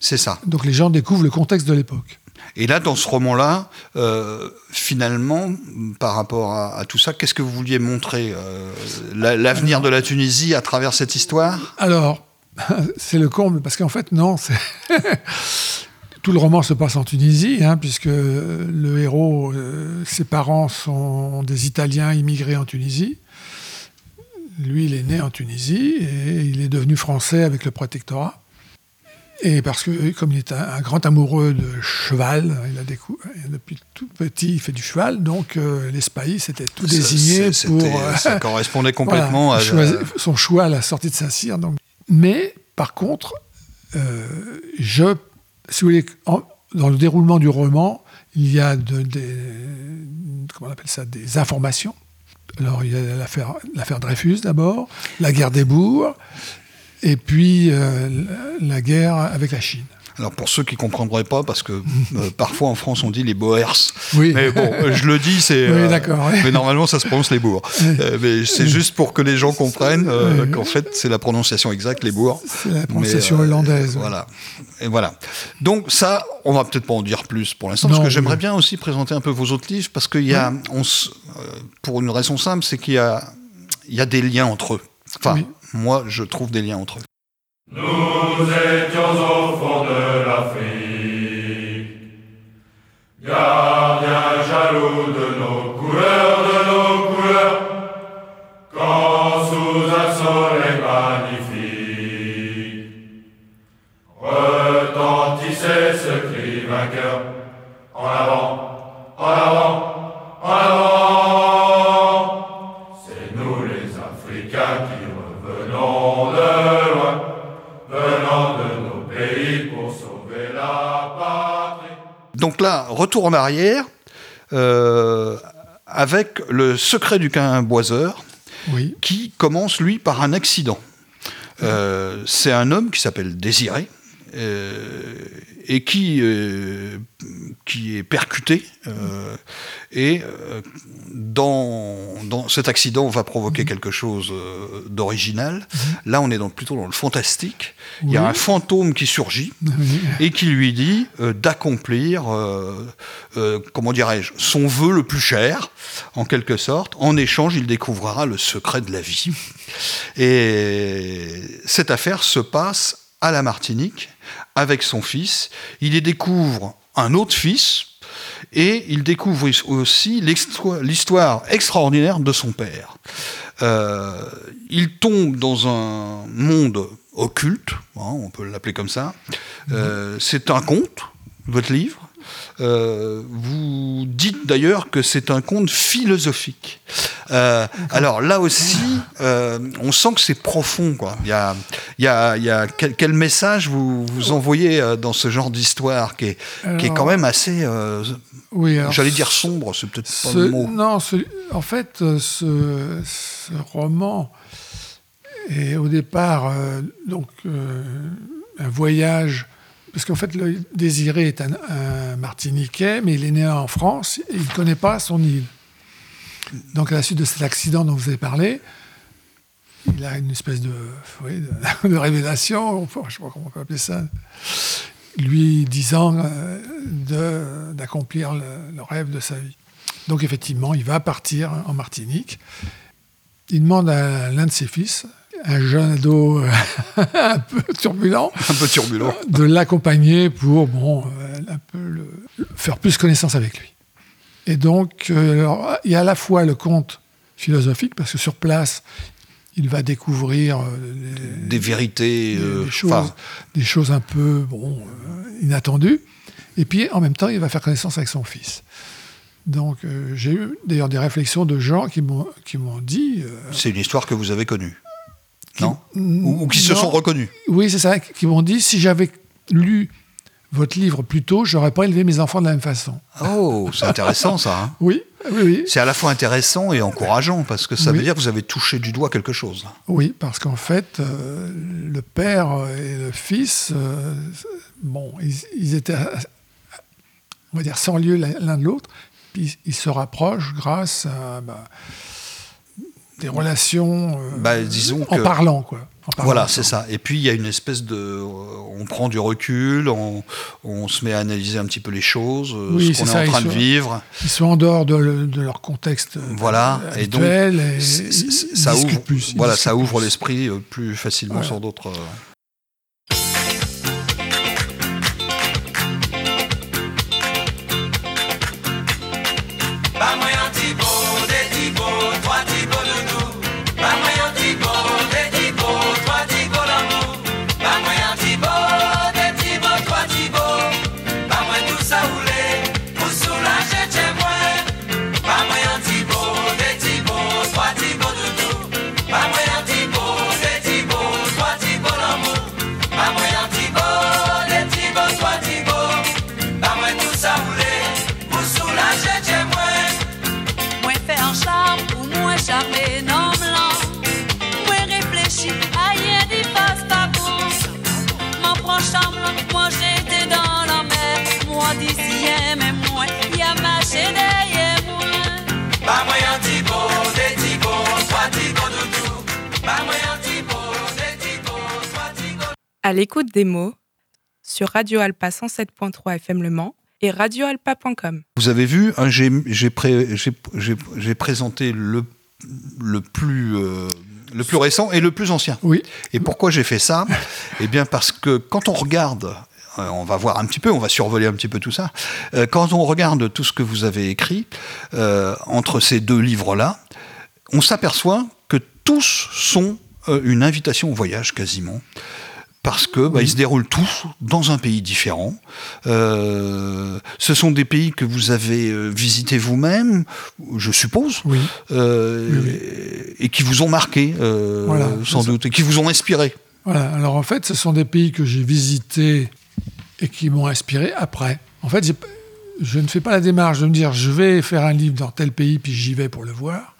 C'est 0.00 0.16
ça. 0.16 0.40
Donc 0.46 0.64
les 0.64 0.72
gens 0.72 0.90
découvrent 0.90 1.22
le 1.22 1.30
contexte 1.30 1.66
de 1.68 1.74
l'époque. 1.74 2.18
Et 2.56 2.66
là, 2.66 2.80
dans 2.80 2.96
ce 2.96 3.08
roman-là, 3.08 3.68
euh, 3.96 4.50
finalement, 4.70 5.52
par 5.98 6.14
rapport 6.14 6.54
à, 6.54 6.84
tout 6.86 6.98
ça, 6.98 7.12
qu'est-ce 7.12 7.34
que 7.34 7.42
vous 7.42 7.50
vouliez 7.50 7.78
montrer 7.78 8.32
euh, 8.34 8.72
L'avenir 9.14 9.80
de 9.80 9.88
la 9.88 10.02
Tunisie 10.02 10.54
à 10.54 10.60
travers 10.60 10.94
cette 10.94 11.14
histoire? 11.14 11.74
Alors, 11.78 12.24
c'est 12.96 13.18
le 13.18 13.28
comble, 13.28 13.60
parce 13.60 13.76
qu'en 13.76 13.88
fait, 13.88 14.12
non, 14.12 14.36
tout 16.22 16.32
le 16.32 16.38
roman 16.38 16.62
se 16.62 16.74
passe 16.74 16.96
en 16.96 17.04
Tunisie, 17.04 17.58
hein, 17.62 17.76
puisque 17.76 18.04
le 18.06 18.98
héros, 18.98 19.52
euh, 19.52 20.02
ses 20.06 20.24
parents 20.24 20.68
sont 20.68 21.42
des 21.42 21.66
Italiens 21.66 22.12
immigrés 22.12 22.56
en 22.56 22.64
Tunisie. 22.64 23.18
Lui, 24.60 24.84
il 24.84 24.94
est 24.94 25.02
né 25.02 25.20
en 25.20 25.30
Tunisie 25.30 25.96
et 26.00 26.42
il 26.42 26.60
est 26.60 26.68
devenu 26.68 26.96
français 26.96 27.42
avec 27.42 27.64
le 27.64 27.72
protectorat. 27.72 28.43
Et 29.42 29.62
parce 29.62 29.82
que, 29.82 30.12
comme 30.12 30.32
il 30.32 30.38
est 30.38 30.52
un, 30.52 30.80
grand 30.80 31.04
amoureux 31.04 31.54
de 31.54 31.80
cheval, 31.80 32.56
il 32.70 32.78
a 32.78 32.84
depuis 33.50 33.78
tout 33.92 34.06
petit, 34.06 34.54
il 34.54 34.60
fait 34.60 34.72
du 34.72 34.82
cheval, 34.82 35.22
donc 35.22 35.56
euh, 35.56 35.90
les 35.90 36.00
c'était 36.38 36.66
tout 36.66 36.86
désigné 36.86 37.50
pour. 37.66 37.82
Euh, 37.82 38.14
ça 38.14 38.38
correspondait 38.38 38.92
complètement 38.94 39.52
à. 39.52 39.60
son 40.16 40.36
choix 40.36 40.64
à 40.64 40.68
la 40.68 40.82
sortie 40.82 41.10
de 41.10 41.14
Saint-Cyr. 41.14 41.58
Donc. 41.58 41.76
Mais, 42.08 42.54
par 42.76 42.94
contre, 42.94 43.34
euh, 43.96 44.60
je, 44.78 45.14
si 45.68 45.80
vous 45.80 45.88
voulez, 45.88 46.06
dans 46.74 46.88
le 46.88 46.96
déroulement 46.96 47.38
du 47.38 47.48
roman, 47.48 48.04
il 48.36 48.52
y 48.52 48.60
a 48.60 48.76
de, 48.76 49.02
des, 49.02 49.36
comment 50.54 50.70
on 50.70 50.72
appelle 50.72 50.88
ça, 50.88 51.04
des 51.04 51.38
informations. 51.38 51.94
Alors, 52.60 52.84
il 52.84 52.92
y 52.92 52.96
a 52.96 53.16
l'affaire 53.16 54.00
Dreyfus 54.00 54.40
d'abord, 54.42 54.88
la 55.18 55.32
guerre 55.32 55.50
des 55.50 55.64
bourgs, 55.64 56.14
et 57.02 57.16
puis 57.16 57.70
euh, 57.70 58.08
la 58.60 58.80
guerre 58.80 59.16
avec 59.16 59.52
la 59.52 59.60
Chine. 59.60 59.84
Alors 60.16 60.30
pour 60.30 60.48
ceux 60.48 60.62
qui 60.62 60.76
ne 60.76 60.78
comprendraient 60.78 61.24
pas, 61.24 61.42
parce 61.42 61.64
que 61.64 61.72
euh, 61.72 62.30
parfois 62.36 62.68
en 62.68 62.76
France 62.76 63.02
on 63.02 63.10
dit 63.10 63.24
les 63.24 63.34
Boers, 63.34 63.74
oui. 64.14 64.32
mais 64.32 64.52
bon, 64.52 64.70
euh, 64.72 64.92
je 64.92 65.06
le 65.06 65.18
dis, 65.18 65.40
c'est. 65.40 65.68
Oui, 65.74 65.88
d'accord. 65.88 66.30
Mais 66.44 66.52
normalement 66.52 66.86
ça 66.86 67.00
se 67.00 67.06
prononce 67.08 67.32
les 67.32 67.40
Boers. 67.40 67.62
mais 68.20 68.44
c'est 68.44 68.68
juste 68.68 68.94
pour 68.94 69.12
que 69.12 69.22
les 69.22 69.36
gens 69.36 69.52
comprennent 69.52 70.08
qu'en 70.52 70.64
fait 70.64 70.88
c'est 70.92 71.08
la 71.08 71.18
prononciation 71.18 71.72
exacte, 71.72 72.04
les 72.04 72.12
Boers. 72.12 72.40
C'est 72.46 72.70
la 72.70 72.86
prononciation 72.86 73.40
hollandaise. 73.40 73.96
Voilà. 73.96 74.26
Et 74.80 74.86
voilà. 74.86 75.14
Donc 75.60 75.90
ça, 75.90 76.24
on 76.44 76.52
va 76.52 76.64
peut-être 76.64 76.86
pas 76.86 76.94
en 76.94 77.02
dire 77.02 77.24
plus 77.24 77.54
pour 77.54 77.70
l'instant, 77.70 77.88
parce 77.88 78.00
que 78.00 78.10
j'aimerais 78.10 78.36
bien 78.36 78.54
aussi 78.54 78.76
présenter 78.76 79.14
un 79.14 79.20
peu 79.20 79.30
vos 79.30 79.46
autres 79.46 79.72
livres, 79.72 79.88
parce 79.92 80.06
qu'il 80.06 80.24
y 80.26 80.34
a, 80.34 80.52
on, 80.70 80.82
pour 81.82 82.00
une 82.00 82.10
raison 82.10 82.36
simple, 82.36 82.64
c'est 82.64 82.78
qu'il 82.78 82.94
y 82.94 82.98
a, 82.98 83.24
il 83.88 83.94
y 83.94 84.00
a 84.00 84.06
des 84.06 84.22
liens 84.22 84.46
entre 84.46 84.74
eux. 84.74 84.80
Enfin, 85.18 85.40
moi, 85.74 86.04
je 86.06 86.22
trouve 86.22 86.50
des 86.52 86.62
liens 86.62 86.78
entre 86.78 86.98
eux. 86.98 87.02
Nous 87.70 87.82
étions 87.82 89.10
au 89.10 89.56
fond 89.56 89.84
de 89.84 90.24
l'Afrique, 90.24 91.88
gardiens 93.20 94.42
jaloux 94.48 95.12
de 95.12 95.26
nos 95.40 95.72
couleurs, 95.74 96.38
de 96.48 96.58
nos 96.70 97.08
couleurs, 97.08 97.58
quand 98.72 99.44
sous 99.46 99.82
un 99.90 100.10
soleil 100.14 100.76
magnifique 100.80 101.64
retentissait 104.20 105.92
ce 105.94 106.14
cri 106.28 106.66
vainqueur, 106.66 107.16
retour 122.94 123.24
en 123.24 123.32
arrière, 123.32 123.84
euh, 124.52 125.36
avec 125.86 126.40
le 126.48 126.76
secret 126.76 127.18
du 127.18 127.30
quimboiseur, 127.30 128.24
oui. 128.72 128.96
qui 129.00 129.32
commence, 129.36 129.80
lui, 129.80 129.98
par 129.98 130.22
un 130.22 130.32
accident. 130.32 130.78
Euh, 131.62 132.22
c'est 132.26 132.52
un 132.52 132.70
homme 132.72 132.90
qui 132.90 133.00
s'appelle 133.00 133.36
Désiré, 133.36 133.88
euh, 134.34 135.14
et 135.66 135.84
qui, 135.84 136.18
euh, 136.20 136.98
qui 137.64 137.96
est 137.96 138.02
percuté. 138.02 138.64
Euh, 138.86 139.36
et 139.90 140.22
dans, 141.12 142.14
dans, 142.24 142.48
cet 142.48 142.68
accident 142.68 143.08
va 143.08 143.24
provoquer 143.24 143.62
mhm. 143.62 143.68
quelque 143.68 143.90
chose 143.90 144.32
d'original. 144.88 145.54
Mhm. 145.54 145.96
Là, 146.06 146.20
on 146.20 146.30
est 146.30 146.38
donc 146.38 146.54
plutôt 146.54 146.76
dans 146.76 146.86
le 146.86 146.92
fantastique. 146.92 147.74
Il 148.02 148.10
y 148.10 148.16
a 148.16 148.26
un 148.26 148.34
fantôme 148.34 148.92
qui 148.92 149.06
surgit 149.06 149.52
et 150.20 150.30
qui 150.30 150.46
lui 150.46 150.72
dit 150.72 151.06
d'accomplir, 151.18 152.24
comment 153.72 153.92
dirais-je, 153.92 154.32
son 154.36 154.66
vœu 154.66 154.92
le 154.92 155.02
plus 155.04 155.20
cher, 155.20 155.70
en 156.14 156.24
quelque 156.24 156.56
sorte. 156.56 156.94
En 156.98 157.16
échange, 157.16 157.56
il 157.56 157.66
découvrira 157.66 158.26
le 158.26 158.36
secret 158.36 158.80
de 158.80 158.92
la 158.92 159.00
vie. 159.00 159.30
Et 160.16 161.42
cette 161.64 161.90
affaire 161.90 162.22
se 162.22 162.40
passe 162.40 162.98
à 163.20 163.30
la 163.30 163.42
Martinique 163.42 164.10
avec 164.54 164.82
son 164.82 165.02
fils. 165.02 165.50
Il 165.80 165.94
y 165.94 166.02
découvre 166.02 166.76
un 166.96 167.14
autre 167.14 167.34
fils 167.34 167.86
et 168.52 168.84
il 168.88 169.02
découvre 169.02 169.48
aussi 169.66 170.20
l'histoire 170.20 171.42
extraordinaire 171.48 172.20
de 172.20 172.32
son 172.32 172.52
père. 172.52 172.96
Euh, 173.62 174.16
il 174.70 174.98
tombe 174.98 175.36
dans 175.36 175.68
un 175.68 176.26
monde 176.26 176.88
occulte, 177.12 177.72
hein, 177.96 178.12
on 178.12 178.30
peut 178.30 178.48
l'appeler 178.48 178.72
comme 178.72 178.88
ça. 178.88 179.14
Euh, 179.72 180.18
c'est 180.20 180.50
un 180.50 180.60
conte, 180.60 181.02
votre 181.46 181.72
livre? 181.72 182.03
Euh, 182.60 183.22
vous 183.28 184.04
dites 184.06 184.46
d'ailleurs 184.46 184.90
que 184.90 185.02
c'est 185.02 185.30
un 185.30 185.40
conte 185.40 185.70
philosophique. 185.70 186.80
Euh, 187.32 187.66
alors 187.90 188.20
là 188.20 188.38
aussi, 188.38 188.78
euh, 189.20 189.58
on 189.80 189.90
sent 189.90 190.14
que 190.14 190.20
c'est 190.20 190.40
profond. 190.40 190.94
Quoi. 190.94 191.16
Il 191.22 191.28
y 191.28 191.32
a, 191.32 191.56
il 191.98 192.04
y 192.04 192.08
a, 192.08 192.36
il 192.36 192.44
y 192.44 192.50
a 192.50 192.68
quel, 192.68 193.12
message 193.12 193.68
vous, 193.68 194.06
vous 194.06 194.30
envoyez 194.30 194.80
dans 195.00 195.12
ce 195.12 195.30
genre 195.30 195.50
d'histoire 195.50 196.16
qui 196.16 196.26
est, 196.26 196.38
qui 196.78 196.86
est 196.86 196.94
quand 196.94 197.06
même 197.06 197.24
assez, 197.24 197.66
oui, 198.52 198.78
j'allais 198.90 199.10
dire 199.10 199.32
sombre, 199.32 199.74
c'est 199.74 199.88
peut-être 199.88 200.10
pas 200.22 200.32
le 200.38 200.50
mot. 200.50 200.68
Non, 200.68 200.98
en 201.50 201.60
fait, 201.60 201.98
ce, 201.98 203.00
ce, 203.04 203.52
roman 203.72 204.30
est 205.50 205.76
au 205.76 205.88
départ 205.88 206.52
donc 207.06 207.28
un 207.46 208.68
voyage 208.68 209.46
parce 209.94 210.04
qu'en 210.04 210.16
fait, 210.16 210.34
le 210.34 210.60
Désiré 210.74 211.28
est 211.28 211.40
un, 211.40 212.16
Martiniquais, 212.16 213.00
mais 213.00 213.14
il 213.14 213.24
est 213.24 213.30
né 213.30 213.46
en 213.46 213.68
France 213.68 214.20
et 214.28 214.34
il 214.34 214.42
ne 214.42 214.52
connaît 214.52 214.74
pas 214.74 214.98
son 214.98 215.22
île. 215.22 215.44
Donc, 216.74 216.90
à 216.90 216.96
la 216.96 217.02
suite 217.02 217.18
de 217.18 217.24
cet 217.24 217.42
accident 217.42 217.84
dont 217.84 217.94
vous 217.94 218.08
avez 218.08 218.18
parlé, 218.18 218.60
il 219.96 220.04
a 220.04 220.18
une 220.18 220.32
espèce 220.32 220.60
de, 220.60 220.74
révélation, 221.96 222.88
je 222.92 222.98
ne 222.98 223.10
sais 223.10 223.18
pas 223.20 223.30
comment 223.32 223.46
on 223.46 223.50
peut 223.50 223.60
appeler 223.60 223.78
ça, 223.78 224.02
lui 225.16 225.64
disant 225.64 226.16
euh, 226.18 227.72
d'accomplir 227.72 228.34
le, 228.34 228.82
rêve 228.82 229.10
de 229.10 229.20
sa 229.20 229.36
vie. 229.36 229.56
Donc, 230.08 230.24
effectivement, 230.24 230.74
il 230.74 230.82
va 230.82 230.98
partir 230.98 231.52
en 231.66 231.72
Martinique. 231.72 232.40
Il 233.48 233.62
demande 233.62 233.88
à 233.88 234.32
l'un 234.32 234.46
de 234.46 234.50
ses 234.50 234.66
fils, 234.66 235.06
un 235.44 235.60
jeune 235.60 235.92
ado 235.92 236.38
euh, 236.38 236.50
un 237.14 237.38
peu 237.38 237.62
turbulent. 237.78 238.32
Un 238.48 238.54
peu 238.54 238.68
turbulent. 238.68 239.14
De 239.28 239.44
l'accompagner 239.44 240.30
pour 240.30 240.66
bon, 240.66 241.04
euh, 241.20 241.38
un 241.48 241.58
peu 241.58 241.78
faire 242.56 242.78
plus 242.78 242.96
connaissance 242.96 243.34
avec 243.34 243.58
lui. 243.58 243.72
Et 244.46 244.56
donc, 244.56 245.06
euh, 245.10 245.76
il 245.84 245.90
y 245.90 245.94
a 245.94 246.00
à 246.00 246.04
la 246.04 246.14
fois 246.14 246.44
le 246.44 246.54
conte 246.54 247.00
philosophique, 247.36 247.94
parce 247.94 248.12
que 248.12 248.18
sur 248.18 248.34
place, 248.34 248.82
il 249.56 249.68
va 249.68 249.82
découvrir 249.82 250.60
des, 251.46 251.58
vérités, 251.58 252.36
des, 252.36 252.70
choses, 252.70 253.12
des, 253.54 253.62
choses, 253.62 253.90
un 253.90 254.00
peu 254.00 254.46
bon, 254.48 254.82
inattendues. 255.40 256.00
Et 256.56 256.64
puis, 256.64 256.88
en 256.90 257.00
même 257.00 257.14
temps, 257.14 257.28
il 257.28 257.40
va 257.40 257.48
faire 257.48 257.60
connaissance 257.60 257.98
avec 257.98 258.08
son 258.08 258.24
fils. 258.24 258.62
Donc, 259.46 259.78
j'ai 260.14 260.32
eu 260.32 260.58
d'ailleurs 260.66 260.88
des 260.88 260.98
réflexions 260.98 261.44
de 261.44 261.58
gens 261.58 261.88
qui 261.88 262.02
m'ont 262.02 262.80
dit. 262.82 263.24
C'est 263.52 263.70
une 263.70 263.76
histoire 263.76 264.06
que 264.06 264.14
vous 264.14 264.30
avez 264.30 264.44
connue 264.44 264.76
non 265.60 265.78
ou, 265.94 266.46
qui 266.48 266.58
se 266.58 266.74
sont 266.74 266.90
reconnus 266.90 267.28
Oui, 267.48 267.70
c'est 267.70 267.78
ça, 267.78 267.98
qui 267.98 268.26
m'ont 268.26 268.42
dit 268.42 268.60
si 268.60 268.80
j'avais 268.80 269.10
lu 269.50 269.90
votre 270.54 270.78
livre 270.78 271.02
plus 271.02 271.22
tôt, 271.22 271.44
j'aurais 271.44 271.72
pas 271.72 271.84
élevé 271.84 272.04
mes 272.04 272.20
enfants 272.20 272.40
de 272.40 272.46
la 272.46 272.52
même 272.52 272.60
façon. 272.60 273.00
Oh, 273.20 273.70
c'est 273.72 273.86
intéressant 273.86 274.38
ça. 274.38 274.62
Hein. 274.62 274.74
oui, 274.80 275.02
oui, 275.32 275.42
oui. 275.42 275.64
C'est 275.66 275.80
à 275.80 275.84
la 275.84 275.94
fois 275.94 276.10
intéressant 276.10 276.72
et 276.72 276.80
encourageant 276.80 277.42
parce 277.42 277.66
que 277.66 277.76
ça 277.76 277.92
veut 277.92 278.02
dire 278.02 278.14
que 278.14 278.20
vous 278.20 278.28
avez 278.28 278.42
touché 278.42 278.78
du 278.78 278.92
doigt 278.92 279.10
quelque 279.10 279.32
chose. 279.32 279.66
Oui, 279.88 280.14
parce 280.16 280.38
qu'en 280.38 280.56
fait, 280.56 281.00
euh, 281.00 281.50
le 281.92 282.02
père 282.02 282.68
et 282.78 282.96
le 282.96 283.10
fils, 283.10 283.72
euh, 283.74 284.14
bon, 284.82 285.12
ils, 285.56 285.74
étaient, 285.74 285.96
on 287.52 287.56
va 287.56 287.62
dire, 287.62 287.76
sans 287.76 287.96
lieu 287.96 288.16
l'un 288.16 288.56
de 288.56 288.64
l'autre, 288.64 288.90
puis 289.32 289.58
ils 289.66 289.74
se 289.74 289.88
rapprochent 289.88 290.54
grâce 290.54 291.06
à. 291.06 291.40
Bah, 291.40 291.64
des 293.20 293.28
relations 293.28 294.18
euh, 294.18 294.36
Bah, 294.38 294.60
disons 294.62 295.02
en 295.08 295.16
que- 295.16 295.22
parlant, 295.22 295.62
quoi. 295.62 295.80
En 296.06 296.10
parlant 296.12 296.24
Voilà, 296.32 296.48
c'est 296.48 296.62
ça. 296.62 296.84
Et 296.90 296.98
puis 296.98 297.16
il 297.16 297.22
y 297.22 297.30
a 297.30 297.32
une 297.32 297.46
espèce 297.46 297.82
de, 297.84 297.94
euh, 297.96 298.24
on 298.78 298.84
prend 298.84 299.08
du 299.08 299.18
recul, 299.18 299.88
on, 299.88 300.22
on 300.62 300.86
se 300.88 301.02
met 301.04 301.14
à 301.14 301.20
analyser 301.20 301.58
un 301.58 301.64
petit 301.64 301.80
peu 301.80 301.90
les 301.90 302.02
choses, 302.02 302.52
euh, 302.54 302.70
Oui, 302.72 302.92
ce 302.94 302.98
qu'on 303.00 303.06
est 303.06 303.12
ça, 303.12 303.22
en 303.22 303.26
train 303.26 303.40
de 303.40 303.48
sont- 303.48 303.56
vivre. 303.56 304.02
Ils 304.22 304.28
sont 304.28 304.44
en 304.44 304.56
dehors 304.56 304.84
de, 304.84 304.96
le- 304.96 305.26
de 305.26 305.40
leur 305.40 305.60
contexte 305.62 306.18
Voilà, 306.36 306.80
et 306.98 307.06
donc, 307.06 307.22
et, 307.22 307.80
ça 307.80 308.74
ouvre, 308.74 309.00
plus, 309.00 309.34
voilà, 309.36 309.56
ça 309.56 309.74
ouvre 309.76 310.00
l'esprit 310.00 310.50
plus 310.70 310.94
facilement 310.94 311.34
Voilà. 311.36 311.46
sur 311.48 311.60
d'autres. 311.60 311.90
L'écoute 372.94 373.32
des 373.32 373.44
mots 373.44 373.74
sur 374.42 374.68
Radio 374.70 375.00
Alpa 375.00 375.28
107.3 375.30 376.16
FM 376.16 376.42
Le 376.42 376.50
Mans 376.50 376.74
et 377.00 377.10
radioalpa.com. 377.10 378.22
Vous 378.36 378.48
avez 378.48 378.66
vu, 378.66 378.92
hein, 378.96 379.10
j'ai 379.10 379.30
j'ai 379.46 379.70
pré- 379.70 380.16
j'ai- 380.16 380.32
j'ai- 380.54 380.76
j'ai 380.96 381.14
présenté 381.14 381.72
le, 381.72 382.04
le, 382.80 383.00
plus, 383.00 383.56
euh, 383.56 383.88
le 384.34 384.44
plus 384.44 384.56
récent 384.56 384.90
et 384.92 385.00
le 385.00 385.10
plus 385.10 385.30
ancien. 385.30 385.58
Oui, 385.62 385.82
Et 386.12 386.20
pourquoi 386.20 386.50
j'ai 386.50 386.64
fait 386.64 386.78
ça? 386.78 387.06
Eh 387.60 387.66
bien 387.66 387.84
parce 387.84 388.12
que 388.12 388.36
quand 388.38 388.68
on 388.68 388.72
regarde, 388.72 389.34
euh, 389.78 389.88
on 389.88 390.04
va 390.04 390.16
voir 390.16 390.38
un 390.38 390.46
petit 390.46 390.60
peu, 390.60 390.70
on 390.70 390.78
va 390.78 390.88
survoler 390.88 391.26
un 391.26 391.32
petit 391.32 391.48
peu 391.48 391.58
tout 391.60 391.72
ça, 391.72 391.92
euh, 392.34 392.46
quand 392.46 392.72
on 392.72 392.84
regarde 392.84 393.32
tout 393.32 393.44
ce 393.44 393.52
que 393.52 393.62
vous 393.62 393.84
avez 393.84 394.08
écrit 394.08 394.46
euh, 394.94 395.34
entre 395.46 395.80
ces 395.80 396.00
deux 396.00 396.20
livres-là, 396.20 396.78
on 397.52 397.60
s'aperçoit 397.60 398.26
que 398.48 398.56
tous 398.84 399.28
sont 399.32 399.78
euh, 400.08 400.20
une 400.24 400.42
invitation 400.42 400.90
au 400.90 400.94
voyage 400.94 401.32
quasiment. 401.34 401.80
Parce 402.64 402.86
que 402.86 403.06
bah, 403.08 403.20
ils 403.22 403.28
se 403.28 403.36
déroulent 403.36 403.68
tous 403.68 404.06
dans 404.22 404.50
un 404.50 404.56
pays 404.58 404.80
différent. 404.82 405.34
Euh, 405.86 406.98
ce 407.18 407.34
sont 407.34 407.50
des 407.50 407.66
pays 407.66 407.92
que 407.92 408.04
vous 408.06 408.30
avez 408.30 408.70
euh, 408.70 408.88
visités 408.88 409.36
vous-même, 409.38 410.04
je 410.56 410.72
suppose, 410.72 411.20
oui. 411.26 411.38
euh, 411.72 412.40
Oui, 412.42 413.14
et 413.20 413.28
qui 413.28 413.42
vous 413.42 413.60
ont 413.62 413.68
marqué, 413.68 414.14
euh, 414.18 414.64
Voilà, 414.66 414.88
sans 415.04 415.20
ça. 415.22 415.30
doute, 415.30 415.44
et 415.46 415.50
qui 415.50 415.60
vous 415.62 415.78
ont 415.78 415.88
inspiré. 415.90 416.34
Voilà. 416.64 416.90
Alors 416.94 417.16
en 417.16 417.22
fait, 417.22 417.44
ce 417.44 417.54
sont 417.54 417.74
des 417.74 417.84
pays 417.84 418.12
que 418.12 418.24
j'ai 418.24 418.42
visités 418.42 419.28
et 420.00 420.08
qui 420.08 420.30
m'ont 420.30 420.46
inspiré 420.46 420.92
après. 420.96 421.38
En 421.62 421.68
fait, 421.68 421.84
je 422.62 422.78
ne 422.80 422.86
fais 422.88 423.00
pas 423.02 423.10
la 423.10 423.20
démarche 423.20 423.60
de 423.60 423.66
me 423.66 423.72
dire 423.72 423.92
je 423.92 424.10
vais 424.10 424.40
faire 424.40 424.62
un 424.64 424.72
livre 424.72 424.94
dans 424.96 425.10
tel 425.10 425.32
pays 425.32 425.58
puis 425.58 425.72
j'y 425.74 425.92
vais 425.92 426.08
pour 426.08 426.24
le 426.24 426.32
voir. 426.32 426.76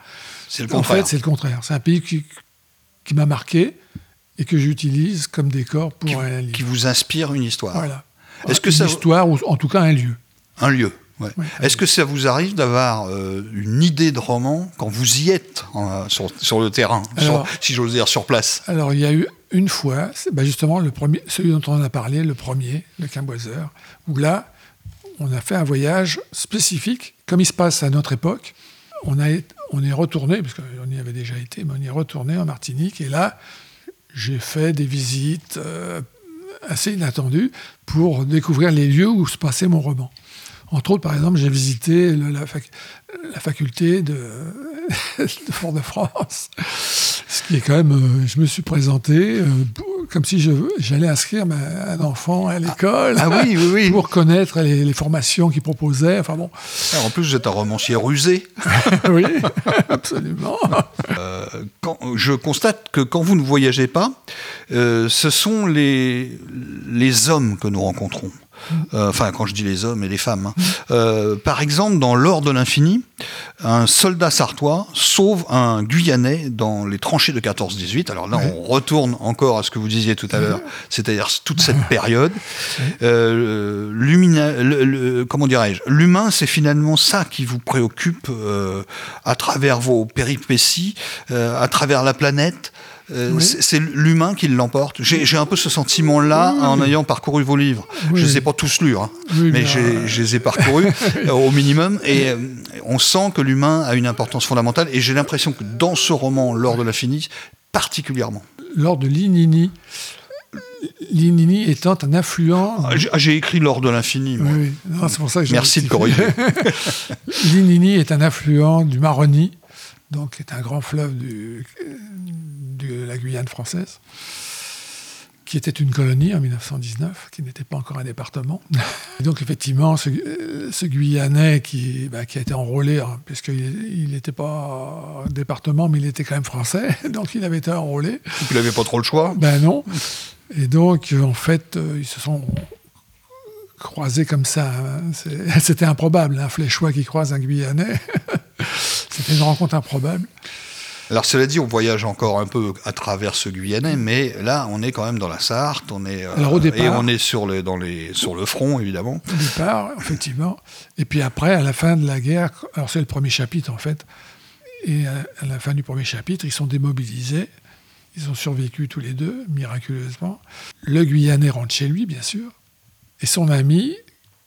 C'est 0.48 0.62
le 0.62 0.70
En 0.72 0.76
contraire. 0.78 0.96
fait, 1.04 1.06
c'est 1.10 1.16
le 1.16 1.22
contraire. 1.22 1.58
C'est 1.62 1.74
un 1.74 1.80
pays 1.80 2.00
qui, 2.00 2.24
qui 3.04 3.12
m'a 3.14 3.26
marqué 3.26 3.76
et 4.38 4.44
que 4.44 4.58
j'utilise 4.58 5.26
comme 5.26 5.48
décor 5.50 5.92
pour 5.92 6.08
qui, 6.10 6.16
un 6.16 6.40
livre. 6.40 6.52
qui 6.52 6.62
vous 6.62 6.86
inspire 6.86 7.32
une 7.34 7.42
histoire. 7.44 7.74
Voilà. 7.74 8.04
Est-ce 8.48 8.60
que 8.60 8.70
une 8.70 8.76
ça- 8.76 8.86
histoire 8.86 9.28
ou 9.28 9.38
en 9.46 9.56
tout 9.56 9.68
cas 9.68 9.80
un 9.80 9.92
lieu. 9.92 10.16
Un 10.60 10.70
lieu. 10.70 10.92
ouais. 11.20 11.30
Ouais, 11.36 11.46
Est-ce 11.62 11.76
que 11.76 11.86
ça 11.86 12.04
vous 12.04 12.26
arrive 12.26 12.54
d'avoir 12.54 13.08
euh, 13.08 13.42
une 13.54 13.82
idée 13.82 14.12
de 14.12 14.18
roman 14.18 14.70
quand 14.76 14.88
vous 14.88 15.20
y 15.20 15.30
êtes 15.30 15.64
sur, 16.08 16.28
sur 16.40 16.60
le 16.60 16.70
terrain, 16.70 17.02
sur- 17.18 17.44
si 17.60 17.72
j'ose 17.74 17.92
dire, 17.92 18.08
sur 18.08 18.26
place? 18.26 18.62
Alors, 18.66 18.92
il 18.92 19.00
y 19.00 19.06
a 19.06 19.12
eu 19.12 19.26
une 19.52 19.68
fois, 19.68 20.10
c'est- 20.14 20.32
bah, 20.32 20.44
justement, 20.44 20.80
le 20.80 20.90
premier, 20.90 21.22
celui 21.28 21.50
dont 21.52 21.62
on 21.68 21.80
a 21.82 21.88
parlé, 21.90 22.22
le 22.24 22.34
premier, 22.34 22.84
le 22.98 23.06
Quimboiseur, 23.06 23.70
où 24.08 24.16
là, 24.16 24.52
on 25.20 25.32
a 25.32 25.40
fait 25.40 25.54
un 25.54 25.62
voyage 25.64 26.20
spécifique, 26.32 27.14
comme 27.26 27.40
il 27.40 27.46
se 27.46 27.52
passe 27.52 27.82
à 27.84 27.90
notre 27.90 28.12
époque. 28.12 28.54
On, 29.04 29.18
a, 29.20 29.26
on 29.70 29.82
est 29.84 29.92
retourné, 29.92 30.42
parce 30.42 30.54
qu'on 30.54 30.90
y 30.90 30.98
avait 30.98 31.12
déjà 31.12 31.36
été, 31.38 31.62
mais 31.64 31.74
on 31.78 31.80
y 31.82 31.86
est 31.86 31.90
retourné 31.90 32.36
en 32.36 32.44
Martinique, 32.44 33.00
et 33.00 33.08
là, 33.08 33.38
j'ai 34.14 34.38
fait 34.38 34.72
des 34.72 34.84
visites 34.84 35.56
euh, 35.58 36.00
assez 36.68 36.92
inattendues 36.92 37.50
pour 37.84 38.24
découvrir 38.24 38.70
les 38.70 38.86
lieux 38.86 39.08
où 39.08 39.26
se 39.26 39.36
passait 39.36 39.68
mon 39.68 39.80
roman. 39.80 40.10
Entre 40.70 40.92
autres, 40.92 41.02
par 41.02 41.14
exemple, 41.14 41.36
j'ai 41.38 41.48
visité 41.50 42.16
la, 42.16 42.46
fac- 42.46 42.70
la 43.32 43.38
faculté 43.40 44.02
de, 44.02 44.14
de 45.18 45.26
Fort-de-France, 45.52 46.50
ce 47.28 47.42
qui 47.46 47.56
est 47.56 47.60
quand 47.60 47.76
même. 47.76 47.92
euh, 47.92 48.26
je 48.26 48.40
me 48.40 48.46
suis 48.46 48.62
présenté 48.62 49.40
euh, 49.40 49.44
comme 50.14 50.24
si 50.24 50.40
j'allais 50.78 51.08
inscrire 51.08 51.44
ma- 51.44 51.56
un 51.88 52.00
enfant 52.00 52.46
à 52.46 52.58
l'école 52.58 53.16
Ah 53.18 53.28
oui, 53.28 53.56
oui, 53.56 53.70
oui. 53.72 53.90
pour 53.92 54.08
connaître 54.08 54.60
les, 54.60 54.84
les 54.84 54.92
formations 54.94 55.50
qu'ils 55.50 55.60
proposaient. 55.60 56.20
Enfin 56.20 56.36
bon, 56.36 56.48
Alors, 56.94 57.06
en 57.06 57.10
plus, 57.10 57.24
vous 57.24 57.34
êtes 57.36 57.46
un 57.46 57.50
romancier 57.50 57.96
rusé. 57.96 58.46
oui, 59.10 59.24
absolument. 59.88 60.56
Euh, 61.18 61.44
quand- 61.80 61.98
je 62.14 62.32
constate 62.32 62.90
que 62.92 63.00
quand 63.00 63.22
vous 63.22 63.34
ne 63.34 63.42
voyagez 63.42 63.88
pas, 63.88 64.12
euh, 64.72 65.08
ce 65.08 65.30
sont 65.30 65.66
les, 65.66 66.38
les 66.90 67.28
hommes 67.28 67.58
que 67.58 67.66
nous 67.68 67.82
rencontrons. 67.82 68.30
Euh, 68.94 69.08
enfin, 69.10 69.30
quand 69.32 69.46
je 69.46 69.54
dis 69.54 69.62
les 69.64 69.84
hommes 69.84 70.02
et 70.04 70.08
les 70.08 70.18
femmes. 70.18 70.46
hein. 70.46 70.54
Euh, 70.90 71.36
par 71.36 71.60
exemple, 71.60 71.98
dans 71.98 72.14
L'Or 72.14 72.40
de 72.40 72.50
l'Infini, 72.50 73.02
un 73.62 73.86
soldat 73.86 74.30
sartois 74.30 74.86
sauve 74.94 75.44
un 75.50 75.82
Guyanais 75.82 76.48
dans 76.50 76.86
les 76.86 76.98
tranchées 76.98 77.32
de 77.32 77.40
14-18. 77.40 78.10
Alors 78.10 78.28
là, 78.28 78.38
on 78.56 78.62
retourne 78.62 79.16
encore 79.20 79.58
à 79.58 79.62
ce 79.62 79.70
que 79.70 79.78
vous 79.78 79.88
disiez 79.88 80.16
tout 80.16 80.28
à 80.32 80.38
l'heure, 80.40 80.60
c'est-à-dire 80.90 81.28
toute 81.44 81.60
cette 81.60 81.82
période. 81.88 82.32
Euh, 83.02 83.90
l'humina- 83.92 84.52
le- 84.62 84.84
le- 84.84 85.24
comment 85.24 85.46
dirais-je 85.46 85.80
L'humain, 85.86 86.30
c'est 86.30 86.46
finalement 86.46 86.96
ça 86.96 87.24
qui 87.24 87.44
vous 87.44 87.58
préoccupe 87.58 88.28
euh, 88.30 88.82
à 89.24 89.34
travers 89.34 89.80
vos 89.80 90.04
péripéties, 90.06 90.94
euh, 91.30 91.60
à 91.60 91.68
travers 91.68 92.02
la 92.02 92.14
planète. 92.14 92.72
Euh, 93.12 93.32
Oui. 93.34 93.42
c'est- 93.42 93.78
l'humain 93.80 94.34
qui 94.34 94.48
l'emporte. 94.48 95.02
J'ai 95.02 95.36
un 95.36 95.44
peu 95.44 95.56
ce 95.56 95.68
sentiment-là 95.68 96.52
en 96.62 96.82
ayant 96.82 97.04
parcouru 97.04 97.42
vos 97.42 97.56
livres. 97.56 97.86
Oui. 98.10 98.20
Je 98.20 98.22
ne 98.24 98.28
les 98.30 98.36
ai 98.38 98.40
pas 98.40 98.54
tous 98.54 98.80
lus, 98.80 98.96
hein, 98.96 99.10
mais 99.34 99.66
je 99.66 100.20
les 100.22 100.36
ai 100.36 100.40
parcourus 100.40 100.86
euh, 101.26 101.30
au 101.32 101.50
minimum. 101.50 102.00
Et 102.04 102.28
euh, 102.30 102.36
on 102.86 102.98
sent 102.98 103.32
que 103.34 103.42
l'humain 103.42 103.82
a 103.82 103.94
une 103.94 104.06
importance 104.06 104.46
fondamentale. 104.46 104.88
Et 104.92 105.00
j'ai 105.02 105.12
l'impression 105.12 105.52
que 105.52 105.62
dans 105.64 105.94
ce 105.94 106.12
roman, 106.14 106.54
Lors 106.54 106.76
de 106.78 106.82
l'infini, 106.82 107.28
particulièrement. 107.72 108.42
Lors 108.74 108.96
de 108.96 109.06
l'Inini, 109.06 109.70
l'Inini 111.10 111.70
étant 111.70 111.98
un 112.02 112.12
affluent. 112.14 112.76
Ah, 112.84 112.96
J'ai 112.96 113.08
j'ai 113.16 113.36
écrit 113.36 113.60
Lors 113.60 113.80
de 113.80 113.88
l'infini. 113.90 114.38
moi. 114.38 114.50
Oui, 114.52 114.72
oui. 114.90 114.96
Non, 114.98 115.08
c'est 115.08 115.18
pour 115.18 115.30
ça 115.30 115.40
que 115.40 115.46
j'ai 115.46 115.52
Merci 115.52 115.82
de 115.82 115.88
corriger. 115.88 116.24
L'Inini 117.52 117.96
est 117.96 118.12
un 118.12 118.20
affluent 118.20 118.82
du 118.84 118.98
Maroni, 118.98 119.52
donc 120.14 120.36
qui 120.36 120.42
est 120.42 120.52
un 120.52 120.60
grand 120.60 120.80
fleuve 120.80 121.14
du- 121.16 121.66
de 122.78 123.04
la 123.04 123.16
Guyane 123.18 123.48
française, 123.48 124.00
qui 125.44 125.56
était 125.58 125.70
une 125.70 125.90
colonie 125.90 126.34
en 126.34 126.40
1919, 126.40 127.28
qui 127.30 127.42
n'était 127.42 127.64
pas 127.64 127.76
encore 127.76 127.98
un 127.98 128.04
département. 128.04 128.60
Et 129.20 129.22
donc 129.22 129.42
effectivement, 129.42 129.96
ce, 129.96 130.08
euh, 130.10 130.70
ce 130.72 130.86
Guyanais 130.86 131.60
qui, 131.60 132.08
bah, 132.10 132.24
qui 132.26 132.38
a 132.38 132.40
été 132.40 132.54
enrôlé, 132.54 133.00
hein, 133.00 133.20
puisqu'il 133.26 134.08
n'était 134.10 134.32
pas 134.32 135.24
département, 135.30 135.88
mais 135.88 135.98
il 135.98 136.06
était 136.06 136.24
quand 136.24 136.34
même 136.34 136.44
français, 136.44 136.96
donc 137.10 137.34
il 137.34 137.44
avait 137.44 137.58
été 137.58 137.70
enrôlé. 137.72 138.20
Vous 138.48 138.54
n'avez 138.54 138.72
pas 138.72 138.84
trop 138.84 138.98
le 138.98 139.04
choix. 139.04 139.34
Ben 139.36 139.60
non. 139.60 139.84
Et 140.56 140.66
donc, 140.66 141.12
euh, 141.12 141.22
en 141.22 141.34
fait, 141.34 141.76
euh, 141.76 141.96
ils 141.98 142.06
se 142.06 142.20
sont 142.20 142.42
croisés 143.78 144.24
comme 144.24 144.44
ça. 144.44 144.70
hein. 144.72 145.02
C'était 145.60 145.84
improbable, 145.84 146.38
un 146.38 146.48
fléchois 146.48 146.92
qui 146.92 147.04
croise 147.04 147.32
un 147.32 147.38
Guyanais. 147.38 148.00
C'était 149.24 149.38
une 149.38 149.42
rencontre 149.44 149.74
improbable. 149.74 150.28
Alors 151.10 151.26
cela 151.26 151.46
dit, 151.46 151.60
on 151.60 151.66
voyage 151.66 152.04
encore 152.04 152.40
un 152.40 152.46
peu 152.46 152.72
à 152.86 152.92
travers 152.92 153.34
ce 153.34 153.50
Guyanais, 153.50 153.96
mais 153.96 154.34
là, 154.42 154.66
on 154.70 154.82
est 154.82 154.90
quand 154.90 155.04
même 155.04 155.18
dans 155.18 155.28
la 155.28 155.38
Sarthe, 155.38 155.92
on 155.92 156.06
est 156.06 156.24
euh, 156.24 156.34
Alors, 156.36 156.54
au 156.54 156.60
départ- 156.60 156.80
et 156.80 156.88
on 156.88 157.06
est 157.06 157.18
sur 157.18 157.44
le 157.46 157.62
dans 157.62 157.76
les 157.76 158.14
sur 158.14 158.34
le 158.34 158.46
front 158.46 158.80
évidemment. 158.80 159.20
Au 159.28 159.36
départ, 159.36 159.90
effectivement. 159.98 160.58
Et 160.96 161.04
puis 161.04 161.20
après, 161.20 161.54
à 161.54 161.60
la 161.60 161.74
fin 161.74 161.96
de 161.96 162.06
la 162.06 162.20
guerre, 162.20 162.64
alors 162.74 162.88
c'est 162.88 163.00
le 163.00 163.04
premier 163.06 163.28
chapitre 163.28 163.70
en 163.70 163.76
fait, 163.78 164.06
Et 164.86 165.06
à, 165.06 165.12
à 165.42 165.46
la 165.46 165.58
fin 165.58 165.74
du 165.74 165.82
premier 165.82 166.04
chapitre, 166.04 166.46
ils 166.46 166.52
sont 166.52 166.66
démobilisés. 166.66 167.48
Ils 168.16 168.30
ont 168.30 168.34
survécu 168.34 168.88
tous 168.88 169.00
les 169.00 169.12
deux, 169.12 169.44
miraculeusement. 169.48 170.40
Le 170.82 171.04
Guyanais 171.04 171.50
rentre 171.50 171.74
chez 171.74 171.88
lui, 171.88 172.06
bien 172.06 172.22
sûr. 172.22 172.48
Et 173.20 173.26
son 173.26 173.48
ami, 173.48 173.94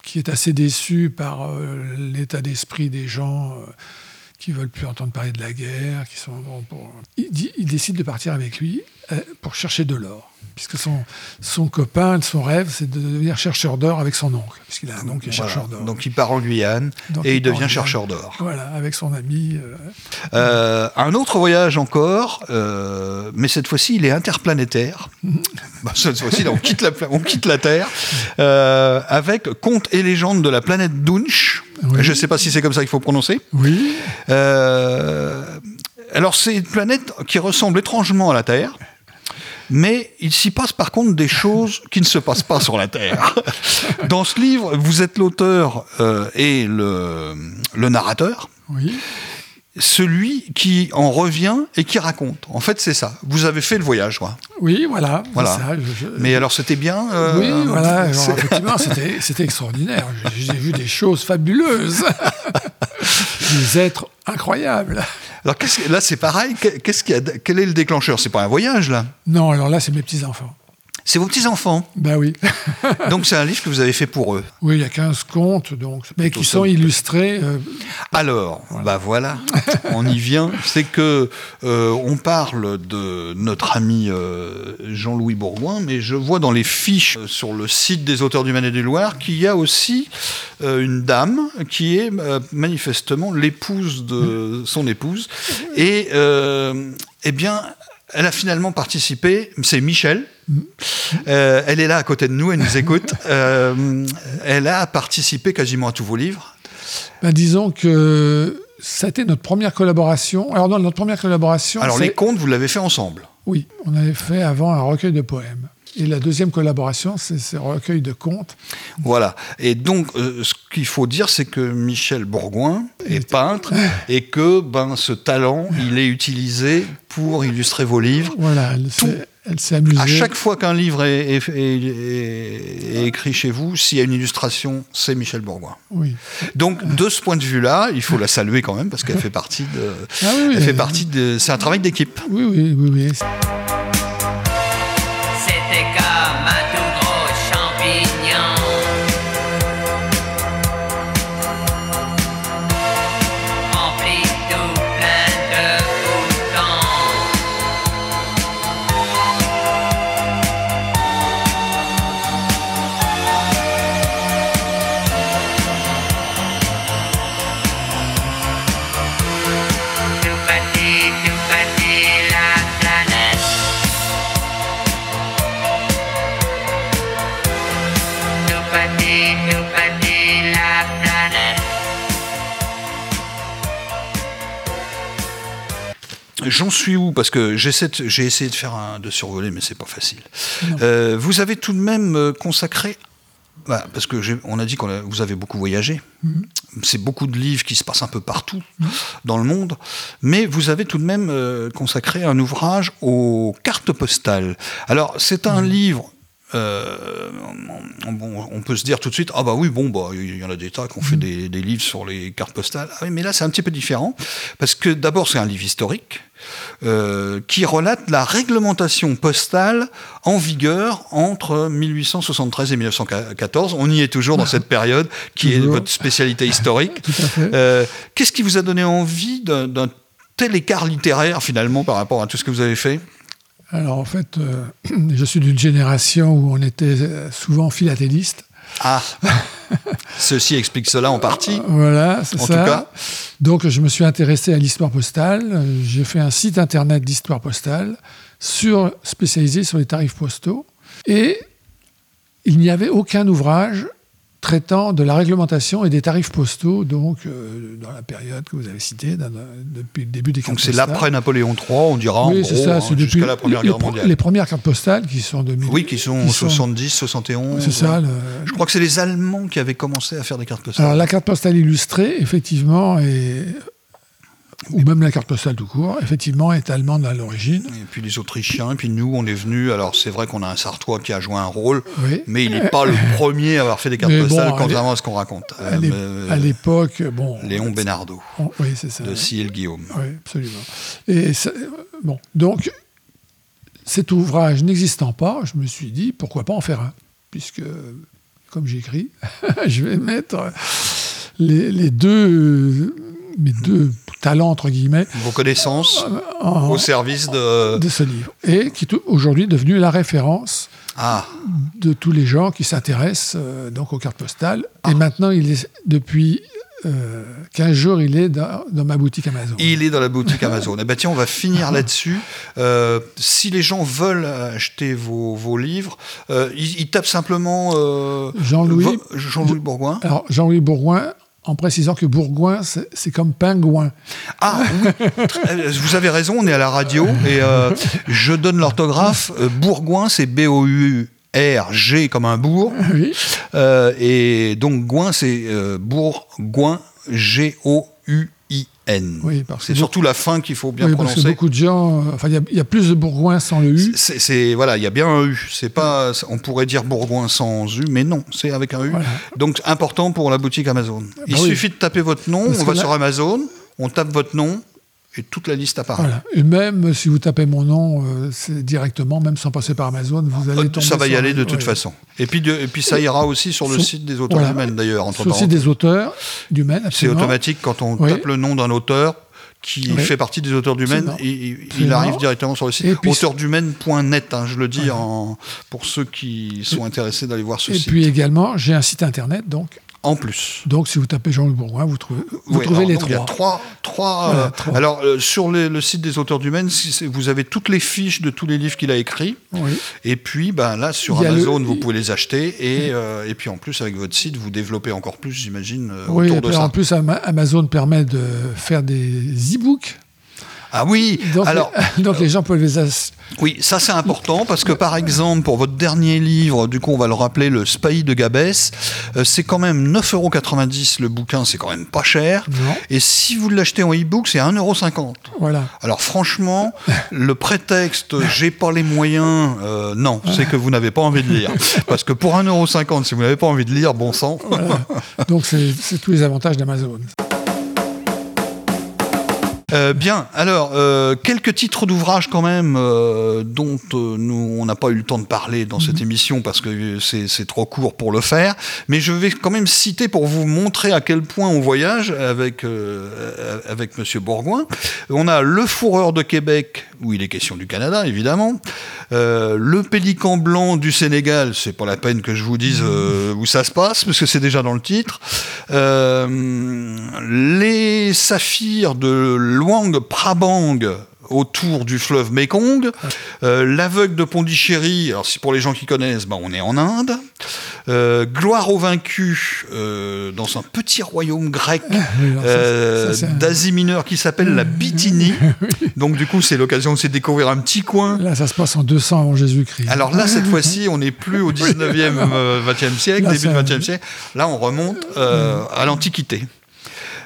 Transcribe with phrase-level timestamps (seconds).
[0.04, 3.66] qui est assez déçu par euh, l'état d'esprit des gens euh,
[4.48, 7.66] qui veulent plus entendre parler de la guerre, qui sont bon, pour- il, dit- il
[7.66, 11.06] décide de partir avec lui euh, pour chercher de l'or, puisque son,
[11.40, 15.08] son copain, son rêve, c'est de devenir chercheur d'or avec son oncle, puisqu'il a un
[15.08, 15.82] oncle qui est chercheur d'or.
[15.82, 18.36] Donc il part en Guyane Donc, et il, devient chercheur d'or.
[18.40, 19.56] Voilà, avec son ami.
[19.56, 19.76] euh,
[20.34, 25.10] Euh, un autre voyage encore, euh, mais cette fois-ci il est interplanétaire.
[25.84, 27.88] Bah, cette fois-ci on quitte la, on quitte la Terre
[28.38, 31.64] avec Contes et légendes de la planète Dunch.
[31.84, 32.00] Oui.
[32.02, 33.40] Je ne sais pas si c'est comme ça qu'il faut prononcer.
[33.54, 33.96] oui,
[36.14, 38.78] alors c'est une planète qui ressemble étrangement à la Terre.
[39.70, 42.88] Mais il s'y passe par contre des choses qui ne se passent pas sur la
[42.88, 43.36] Terre.
[44.10, 47.34] Dans ce livre, vous êtes l'auteur euh, et le,
[47.74, 48.98] le narrateur oui.
[49.80, 52.46] celui qui en revient et qui raconte.
[52.50, 53.14] En fait, c'est ça.
[53.24, 54.38] Vous avez fait le voyage, quoi.
[54.62, 55.24] Oui, voilà.
[55.34, 55.52] Voilà.
[55.58, 57.08] ça, je- je- Mais alors, c'était bien.
[57.14, 58.10] euh, oui, voilà.
[58.10, 60.06] effectivement, c'était c'était extraordinaire.
[60.38, 62.04] J'ai vu des choses fabuleuses.
[63.52, 65.04] des êtres incroyables.
[65.48, 65.58] Alors,
[65.90, 66.56] là, c'est pareil.
[67.44, 68.20] Quel est le déclencheur?
[68.20, 69.06] C'est pas un voyage, là?
[69.26, 70.54] Non, alors là, c'est mes petits-enfants.
[71.10, 71.90] C'est vos petits enfants.
[71.96, 72.34] Ben oui.
[73.10, 74.44] Donc, c'est un livre que vous avez fait pour eux.
[74.62, 77.40] Oui, il y a 15 contes, donc, mais qui sont illustrés.
[77.42, 77.60] euh,
[78.12, 79.38] Alors, bah voilà,
[79.94, 80.52] on y vient.
[80.66, 81.30] C'est que
[81.64, 87.18] euh, on parle de notre ami euh, Jean-Louis Bourgoin, mais je vois dans les fiches
[87.26, 90.10] sur le site des auteurs du Manet du Loire qu'il y a aussi
[90.62, 92.12] une dame qui est
[92.52, 95.30] manifestement l'épouse de son épouse.
[95.78, 97.62] Et eh bien,
[98.10, 99.52] elle a finalement participé.
[99.64, 100.28] C'est Michel.
[101.28, 103.14] Euh, elle est là à côté de nous, elle nous écoute.
[103.28, 104.06] Euh,
[104.46, 106.56] elle a participé quasiment à tous vos livres.
[107.22, 110.54] ben, disons que ça a été notre première collaboration.
[110.54, 111.82] Alors, dans notre première collaboration.
[111.82, 113.24] Alors les contes, vous l'avez fait ensemble.
[113.46, 115.68] Oui, on avait fait avant un recueil de poèmes.
[116.00, 118.56] Et la deuxième collaboration, c'est ce recueil de contes.
[119.04, 119.36] Voilà.
[119.58, 123.74] Et donc, euh, ce qu'il faut dire, c'est que Michel Bourgoin est peintre
[124.10, 128.36] et que ben, ce talent, il est utilisé pour illustrer vos livres.
[128.38, 129.08] Voilà, Tout.
[129.50, 130.00] Elle s'est amusée.
[130.00, 134.02] À chaque fois qu'un livre est, est- est- est- est écrit chez vous, s'il y
[134.02, 135.76] a une illustration, c'est Michel Bourgoin.
[135.92, 136.16] Oui.
[136.56, 139.30] Donc, de ce point de vue-là, il faut la saluer quand même parce qu'elle fait
[139.30, 139.92] partie de.
[140.24, 141.38] Ah oui, elle fait euh, partie de.
[141.40, 142.20] C'est un travail d'équipe.
[142.30, 143.12] Oui, oui, oui, oui.
[187.18, 190.20] Parce que j'ai essayé de faire un de survoler, mais c'est pas facile.
[190.84, 192.96] Euh, vous avez tout de même euh, consacré.
[193.66, 196.00] bah, parce que on a dit que vous avez beaucoup voyagé.
[196.84, 198.62] C'est beaucoup de livres qui se passent un peu partout
[199.26, 199.78] dans le monde.
[200.22, 204.56] Mais vous avez tout de même euh, consacré un ouvrage aux cartes postales.
[204.88, 206.12] Alors, c'est un livre.
[206.54, 207.32] euh,
[208.06, 210.50] on, peut se dire tout de suite ah bah oui bon bah il y en
[210.50, 213.10] a des tas qui ont fait des, des livres sur les cartes postales ah oui
[213.10, 214.16] mais là c'est un petit peu différent
[214.58, 216.22] parce que d'abord c'est un livre historique
[216.84, 219.90] euh, qui relate la réglementation postale
[220.24, 223.76] en vigueur entre 1873 et 1914.
[223.78, 227.02] On y est toujours dans cette période qui est votre spécialité historique.
[227.54, 229.90] Euh, Qu'est-ce qui vous a donné envie d'un
[230.36, 233.00] tel écart littéraire finalement par rapport à tout ce que vous avez fait?
[233.70, 234.66] Alors en fait, euh,
[235.14, 236.98] je suis d'une génération où on était
[237.32, 238.46] souvent philatéliste.
[238.82, 239.02] Ah
[240.18, 241.62] Ceci explique cela en partie.
[241.68, 242.46] Voilà, c'est ça.
[242.46, 242.92] tout cas.
[243.42, 245.44] Donc je me suis intéressé à l'histoire postale.
[245.54, 247.98] Euh, J'ai fait un site internet d'histoire postale
[248.40, 250.66] sur, spécialisé sur les tarifs postaux.
[251.06, 251.40] Et
[252.46, 253.88] il n'y avait aucun ouvrage
[254.48, 258.70] traitant de la réglementation et des tarifs postaux, donc euh, dans la période que vous
[258.70, 259.30] avez citée, dans-
[259.66, 260.88] depuis le début des cartes Donc c'est postales.
[260.90, 263.36] l'après Napoléon III, on dira en Oui, gros, c'est ça, hein, c'est depuis jusqu'à la
[263.36, 264.08] Première les, Guerre mondiale.
[264.08, 267.62] les premières cartes postales qui sont de Oui, qui sont qui 70, 71.
[267.62, 268.00] C'est ça.
[268.00, 268.08] le-
[268.46, 270.86] Je crois que c'est les Allemands qui avaient commencé à faire des cartes postales.
[270.86, 273.44] Alors la carte postale illustrée, effectivement, est
[274.72, 277.64] ou même la carte postale tout court, effectivement, est allemande à l'origine.
[277.80, 279.72] Et puis les Autrichiens, et puis nous, on est venus.
[279.72, 282.24] Alors c'est vrai qu'on a un Sartois qui a joué un rôle, Oui.
[282.26, 284.96] mais il n'est pas le premier à avoir fait des cartes Mais postales, contrairement à
[284.96, 285.54] ce qu'on raconte.
[285.60, 285.80] À Euh,
[286.32, 287.38] euh, l'époque, bon.
[287.44, 289.04] Léon Bénardeau, on- oui, c'est ça.
[289.04, 289.86] de Ciel Guillaume.
[289.96, 290.60] Oui, absolument.
[291.08, 291.52] Et ça-
[292.04, 292.72] bon, donc,
[293.86, 296.94] cet ouvrage n'existant pas, je me suis dit, pourquoi pas en faire un
[297.30, 297.62] Puisque,
[298.50, 299.10] comme j'écris,
[299.68, 300.52] je vais mettre
[301.38, 302.96] les, les deux,
[303.38, 306.06] mes deux talents, entre guillemets, Vos connaissances
[306.42, 307.78] en- au service de.
[307.78, 308.32] de ce livre.
[308.44, 311.26] Et qui est aujourd'hui devenu la référence Ah,
[311.80, 314.66] de tous les gens qui s'intéressent euh, donc aux cartes postales.
[314.84, 314.92] Ah.
[314.92, 316.42] Et maintenant, il est, depuis
[316.86, 317.24] euh,
[317.54, 319.56] 15 jours, il est dans, dans ma boutique Amazon.
[319.60, 320.76] il est dans la boutique Amazon.
[320.80, 322.20] Eh ben tiens, on va finir là-dessus.
[322.60, 325.96] Euh, si les gens veulent acheter vos, vos livres,
[326.32, 330.00] euh, ils, ils tapent simplement euh, Jean-Louis- Jean-Louis Bourgoin.
[330.02, 331.14] Alors, Jean-Louis Bourgoin,
[331.48, 332.62] en précisant que Bourgoin,
[332.94, 333.92] c'est comme pingouin.
[334.42, 337.72] Ah, oui, très- vous avez raison, on est à la radio et euh,
[338.08, 339.32] je donne l'orthographe.
[339.40, 342.74] Euh, Bourgoin, c'est B-O-U-R-G comme un bourg.
[342.94, 343.14] Oui.
[343.56, 346.80] Euh, et donc, Gouin, c'est euh, Bourgoin,
[348.50, 351.30] Oui, c'est surtout la fin qu'il faut bien Oui, parce que prononcer.
[351.34, 352.00] beaucoup de gens.
[352.00, 353.94] euh, Enfin, il y a- il y, a plus de Bourgoin sans le U.
[353.98, 355.50] C'est, c'est- voilà, il y a bien un U.
[355.52, 358.90] C'est pas, on pourrait dire Bourgoin sans U, mais non, c'est avec un U.
[358.92, 359.06] Voilà.
[359.36, 361.04] Donc important pour la boutique Amazon.
[361.28, 361.50] Il bah oui.
[361.50, 363.42] suffit de taper votre nom, Parce on va là- sur Amazon,
[363.78, 364.62] on tape votre nom
[365.18, 366.04] et toute la liste apparaît.
[366.04, 366.24] Voilà.
[366.36, 370.22] Et même si vous tapez mon nom euh, c'est directement, même sans passer par Amazon,
[370.26, 371.64] vous allez Euh, tomber ça va y sur- aller de toute ouais.
[371.66, 371.94] façon.
[372.20, 374.54] Et puis, de- et puis ça ira aussi sur le site des auteurs voilà.
[374.54, 375.06] humains d'ailleurs.
[375.08, 376.14] Entre Sur le site des auteurs
[376.52, 376.84] du Maine.
[376.92, 378.12] C'est automatique quand on Oui.
[378.12, 379.16] tape le nom d'un auteur
[379.64, 380.04] qui Oui.
[380.04, 384.34] fait partie des auteurs du Maine, il, arrive directement sur le site Et auteurdumaine.net.
[384.34, 385.38] hein, je le dis en,
[385.70, 387.88] pour ceux qui sont intéressés d'aller voir ce Et site.
[387.88, 389.80] puis également, j'ai un site internet, donc.
[390.08, 390.62] En plus.
[390.66, 393.12] Donc, si vous tapez Jean-Louis Bourgoin, vous trouvez, vous Oui, trouvez alors, les donc, Il
[393.12, 393.26] y a trois.
[393.26, 394.76] trois, trois, Voilà, euh, trois.
[394.78, 396.70] Alors, euh, sur les- le site des auteurs du Maine,
[397.12, 399.36] vous avez toutes les fiches de tous les livres qu'il a écrits.
[399.54, 399.72] Oui.
[400.04, 402.56] Et puis, ben, là, sur Amazon, le- vous pouvez les acheter.
[402.60, 406.26] Et, euh, et puis, en plus, avec votre site, vous développez encore plus, j'imagine, Oui,
[406.26, 406.64] autour et de puis ça.
[406.64, 408.22] en plus, Ama- Amazon permet de
[408.56, 409.98] faire des e-books.
[410.80, 412.78] Ah oui Donc, Alors, donc les gens peuvent les
[413.42, 416.98] oui, ça c'est important parce que par exemple, pour votre dernier livre, du coup, on
[416.98, 418.72] va le rappeler, Le Spahis de Gabès,
[419.16, 422.46] euh, c'est quand même 9,90€ le bouquin, c'est quand même pas cher.
[422.50, 422.76] Non.
[422.90, 425.14] Et si vous l'achetez en e-book, c'est 1,50€.
[425.40, 425.64] Voilà.
[425.82, 426.72] Alors franchement,
[427.12, 431.32] le prétexte j'ai pas les moyens, euh, non, c'est que vous n'avez pas envie de
[431.32, 431.52] lire.
[431.86, 434.40] Parce que pour 1,50€, si vous n'avez pas envie de lire, bon sang.
[435.28, 437.00] Donc, c'est tous les avantages d'Amazon.
[439.74, 444.88] Euh, bien, alors, euh, quelques titres d'ouvrages quand même euh, dont nous, on n'a pas
[444.92, 448.22] eu le temps de parler dans cette émission parce que c'est trop court pour le
[448.22, 448.56] faire,
[448.88, 452.66] mais je vais quand même citer pour vous montrer à quel point on voyage avec,
[453.68, 454.68] avec Monsieur Bourgoin.
[455.10, 458.62] On a Le Fourreur de Québec, où il est question du Canada, évidemment.
[459.12, 463.66] Le Pélican Blanc du Sénégal, c'est pas la peine que je vous dise où ça
[463.66, 465.20] se passe, parce que c'est déjà dans le titre.
[467.30, 470.78] Les saphirs de Luang Prabang
[471.30, 472.90] autour du fleuve Mekong.
[473.44, 476.78] Euh, L'aveugle de Pondichéry, alors si pour les gens qui connaissent, ben, on est en
[476.78, 477.12] Inde.
[477.90, 481.98] Euh, Gloire aux vaincus euh, dans un petit royaume grec ça,
[482.46, 485.34] euh, d'Asie mineure qui s'appelle la Bithynie.
[485.98, 488.18] Donc du coup, c'est l'occasion de se découvrir un petit coin.
[488.20, 489.90] Là, ça se passe en 200 avant Jésus-Christ.
[489.90, 493.54] Alors là, cette fois-ci, on n'est plus au 19e, euh, 20e siècle, Là, début du
[493.54, 494.06] c'est un- 20e siècle.
[494.36, 496.46] Là, on remonte à l'Antiquité.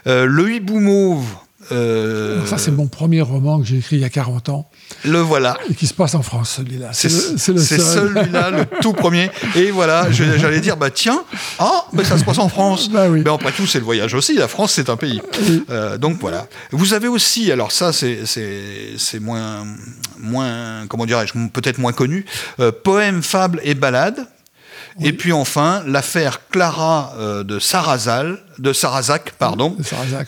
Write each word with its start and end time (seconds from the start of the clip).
Le 0.07 0.51
hibou 0.53 0.79
mauve, 0.79 1.25
euh, 1.71 2.45
ça, 2.45 2.57
c'est 2.57 2.71
mon 2.71 2.87
premier 2.87 3.21
roman 3.21 3.59
que 3.59 3.65
j'ai 3.65 3.77
écrit 3.77 3.97
il 3.97 4.01
y 4.01 4.05
a 4.05 4.09
40 4.09 4.49
ans 4.49 4.69
le 5.05 5.19
voilà. 5.19 5.57
et 5.69 5.73
qui 5.73 5.87
se 5.87 5.93
passe 5.93 6.15
en 6.15 6.21
France, 6.21 6.55
celui-là. 6.57 6.89
C'est 6.91 7.09
le, 7.09 7.53
le 7.53 7.59
celui-là, 7.61 8.49
le 8.51 8.65
tout 8.81 8.93
premier. 8.93 9.29
Et 9.55 9.71
voilà, 9.71 10.11
j'allais 10.11 10.59
dire, 10.59 10.77
bah 10.77 10.89
tiens, 10.89 11.23
ah, 11.59 11.85
bah, 11.93 12.03
ça 12.03 12.17
se 12.17 12.23
passe 12.23 12.39
en 12.39 12.49
France. 12.49 12.89
Bah 12.89 13.07
oui. 13.09 13.21
Mais 13.23 13.31
après 13.31 13.51
tout, 13.51 13.65
c'est 13.65 13.79
le 13.79 13.85
voyage 13.85 14.13
aussi. 14.13 14.35
La 14.35 14.47
France, 14.47 14.73
c'est 14.73 14.89
un 14.89 14.97
pays. 14.97 15.21
Euh, 15.69 15.97
donc 15.97 16.17
voilà. 16.19 16.47
Vous 16.71 16.93
avez 16.93 17.07
aussi, 17.07 17.51
alors 17.51 17.71
ça, 17.71 17.91
c'est 17.93 19.19
moins, 19.19 19.65
moins, 20.19 20.85
comment 20.87 21.05
dirais-je, 21.05 21.33
peut-être 21.49 21.77
moins 21.77 21.93
connu, 21.93 22.25
euh, 22.59 22.71
poèmes, 22.71 23.23
fables 23.23 23.61
et 23.63 23.73
ballades. 23.73 24.27
Et 25.01 25.13
puis 25.13 25.31
enfin, 25.31 25.83
l'affaire 25.85 26.47
Clara 26.49 27.13
euh, 27.17 27.43
de 27.43 27.59
Sarazal, 27.59 28.39
de 28.59 28.73
Sarazac, 28.73 29.31
pardon. 29.37 29.75
De. 29.77 29.83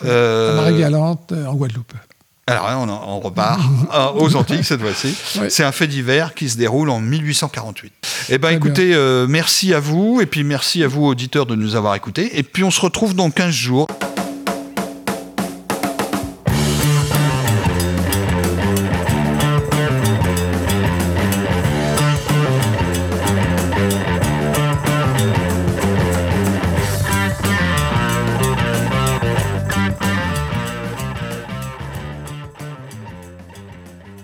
Euh, 0.06 0.56
Marie-Galante, 0.56 1.32
euh, 1.32 1.46
en 1.46 1.56
Guadeloupe. 1.56 1.94
Alors 2.46 2.68
là, 2.68 2.78
on, 2.78 3.20
repart 3.22 3.62
euh, 3.94 4.12
aux 4.16 4.36
Antilles 4.36 4.66
cette 4.66 4.82
fois-ci. 4.82 5.16
C'est 5.50 5.64
un 5.64 5.72
fait 5.72 5.88
divers 5.88 6.34
qui 6.34 6.50
se 6.50 6.58
déroule 6.58 6.90
en 6.90 7.00
1848. 7.00 7.94
Eh 8.30 8.38
ben, 8.38 8.48
Très 8.48 8.56
écoutez, 8.58 8.94
euh, 8.94 9.28
merci 9.30 9.74
à 9.74 9.80
vous 9.80 10.20
et 10.22 10.26
puis 10.26 10.44
merci 10.44 10.84
à 10.84 10.88
vous 10.88 11.06
auditeurs 11.06 11.46
de 11.46 11.56
nous 11.56 11.76
avoir 11.78 11.96
écoutés. 11.96 12.38
Et 12.38 12.44
puis 12.44 12.66
on 12.66 12.72
se 12.72 12.82
retrouve 12.82 13.16
dans 13.16 13.32
15 13.32 13.54
jours. 13.54 13.88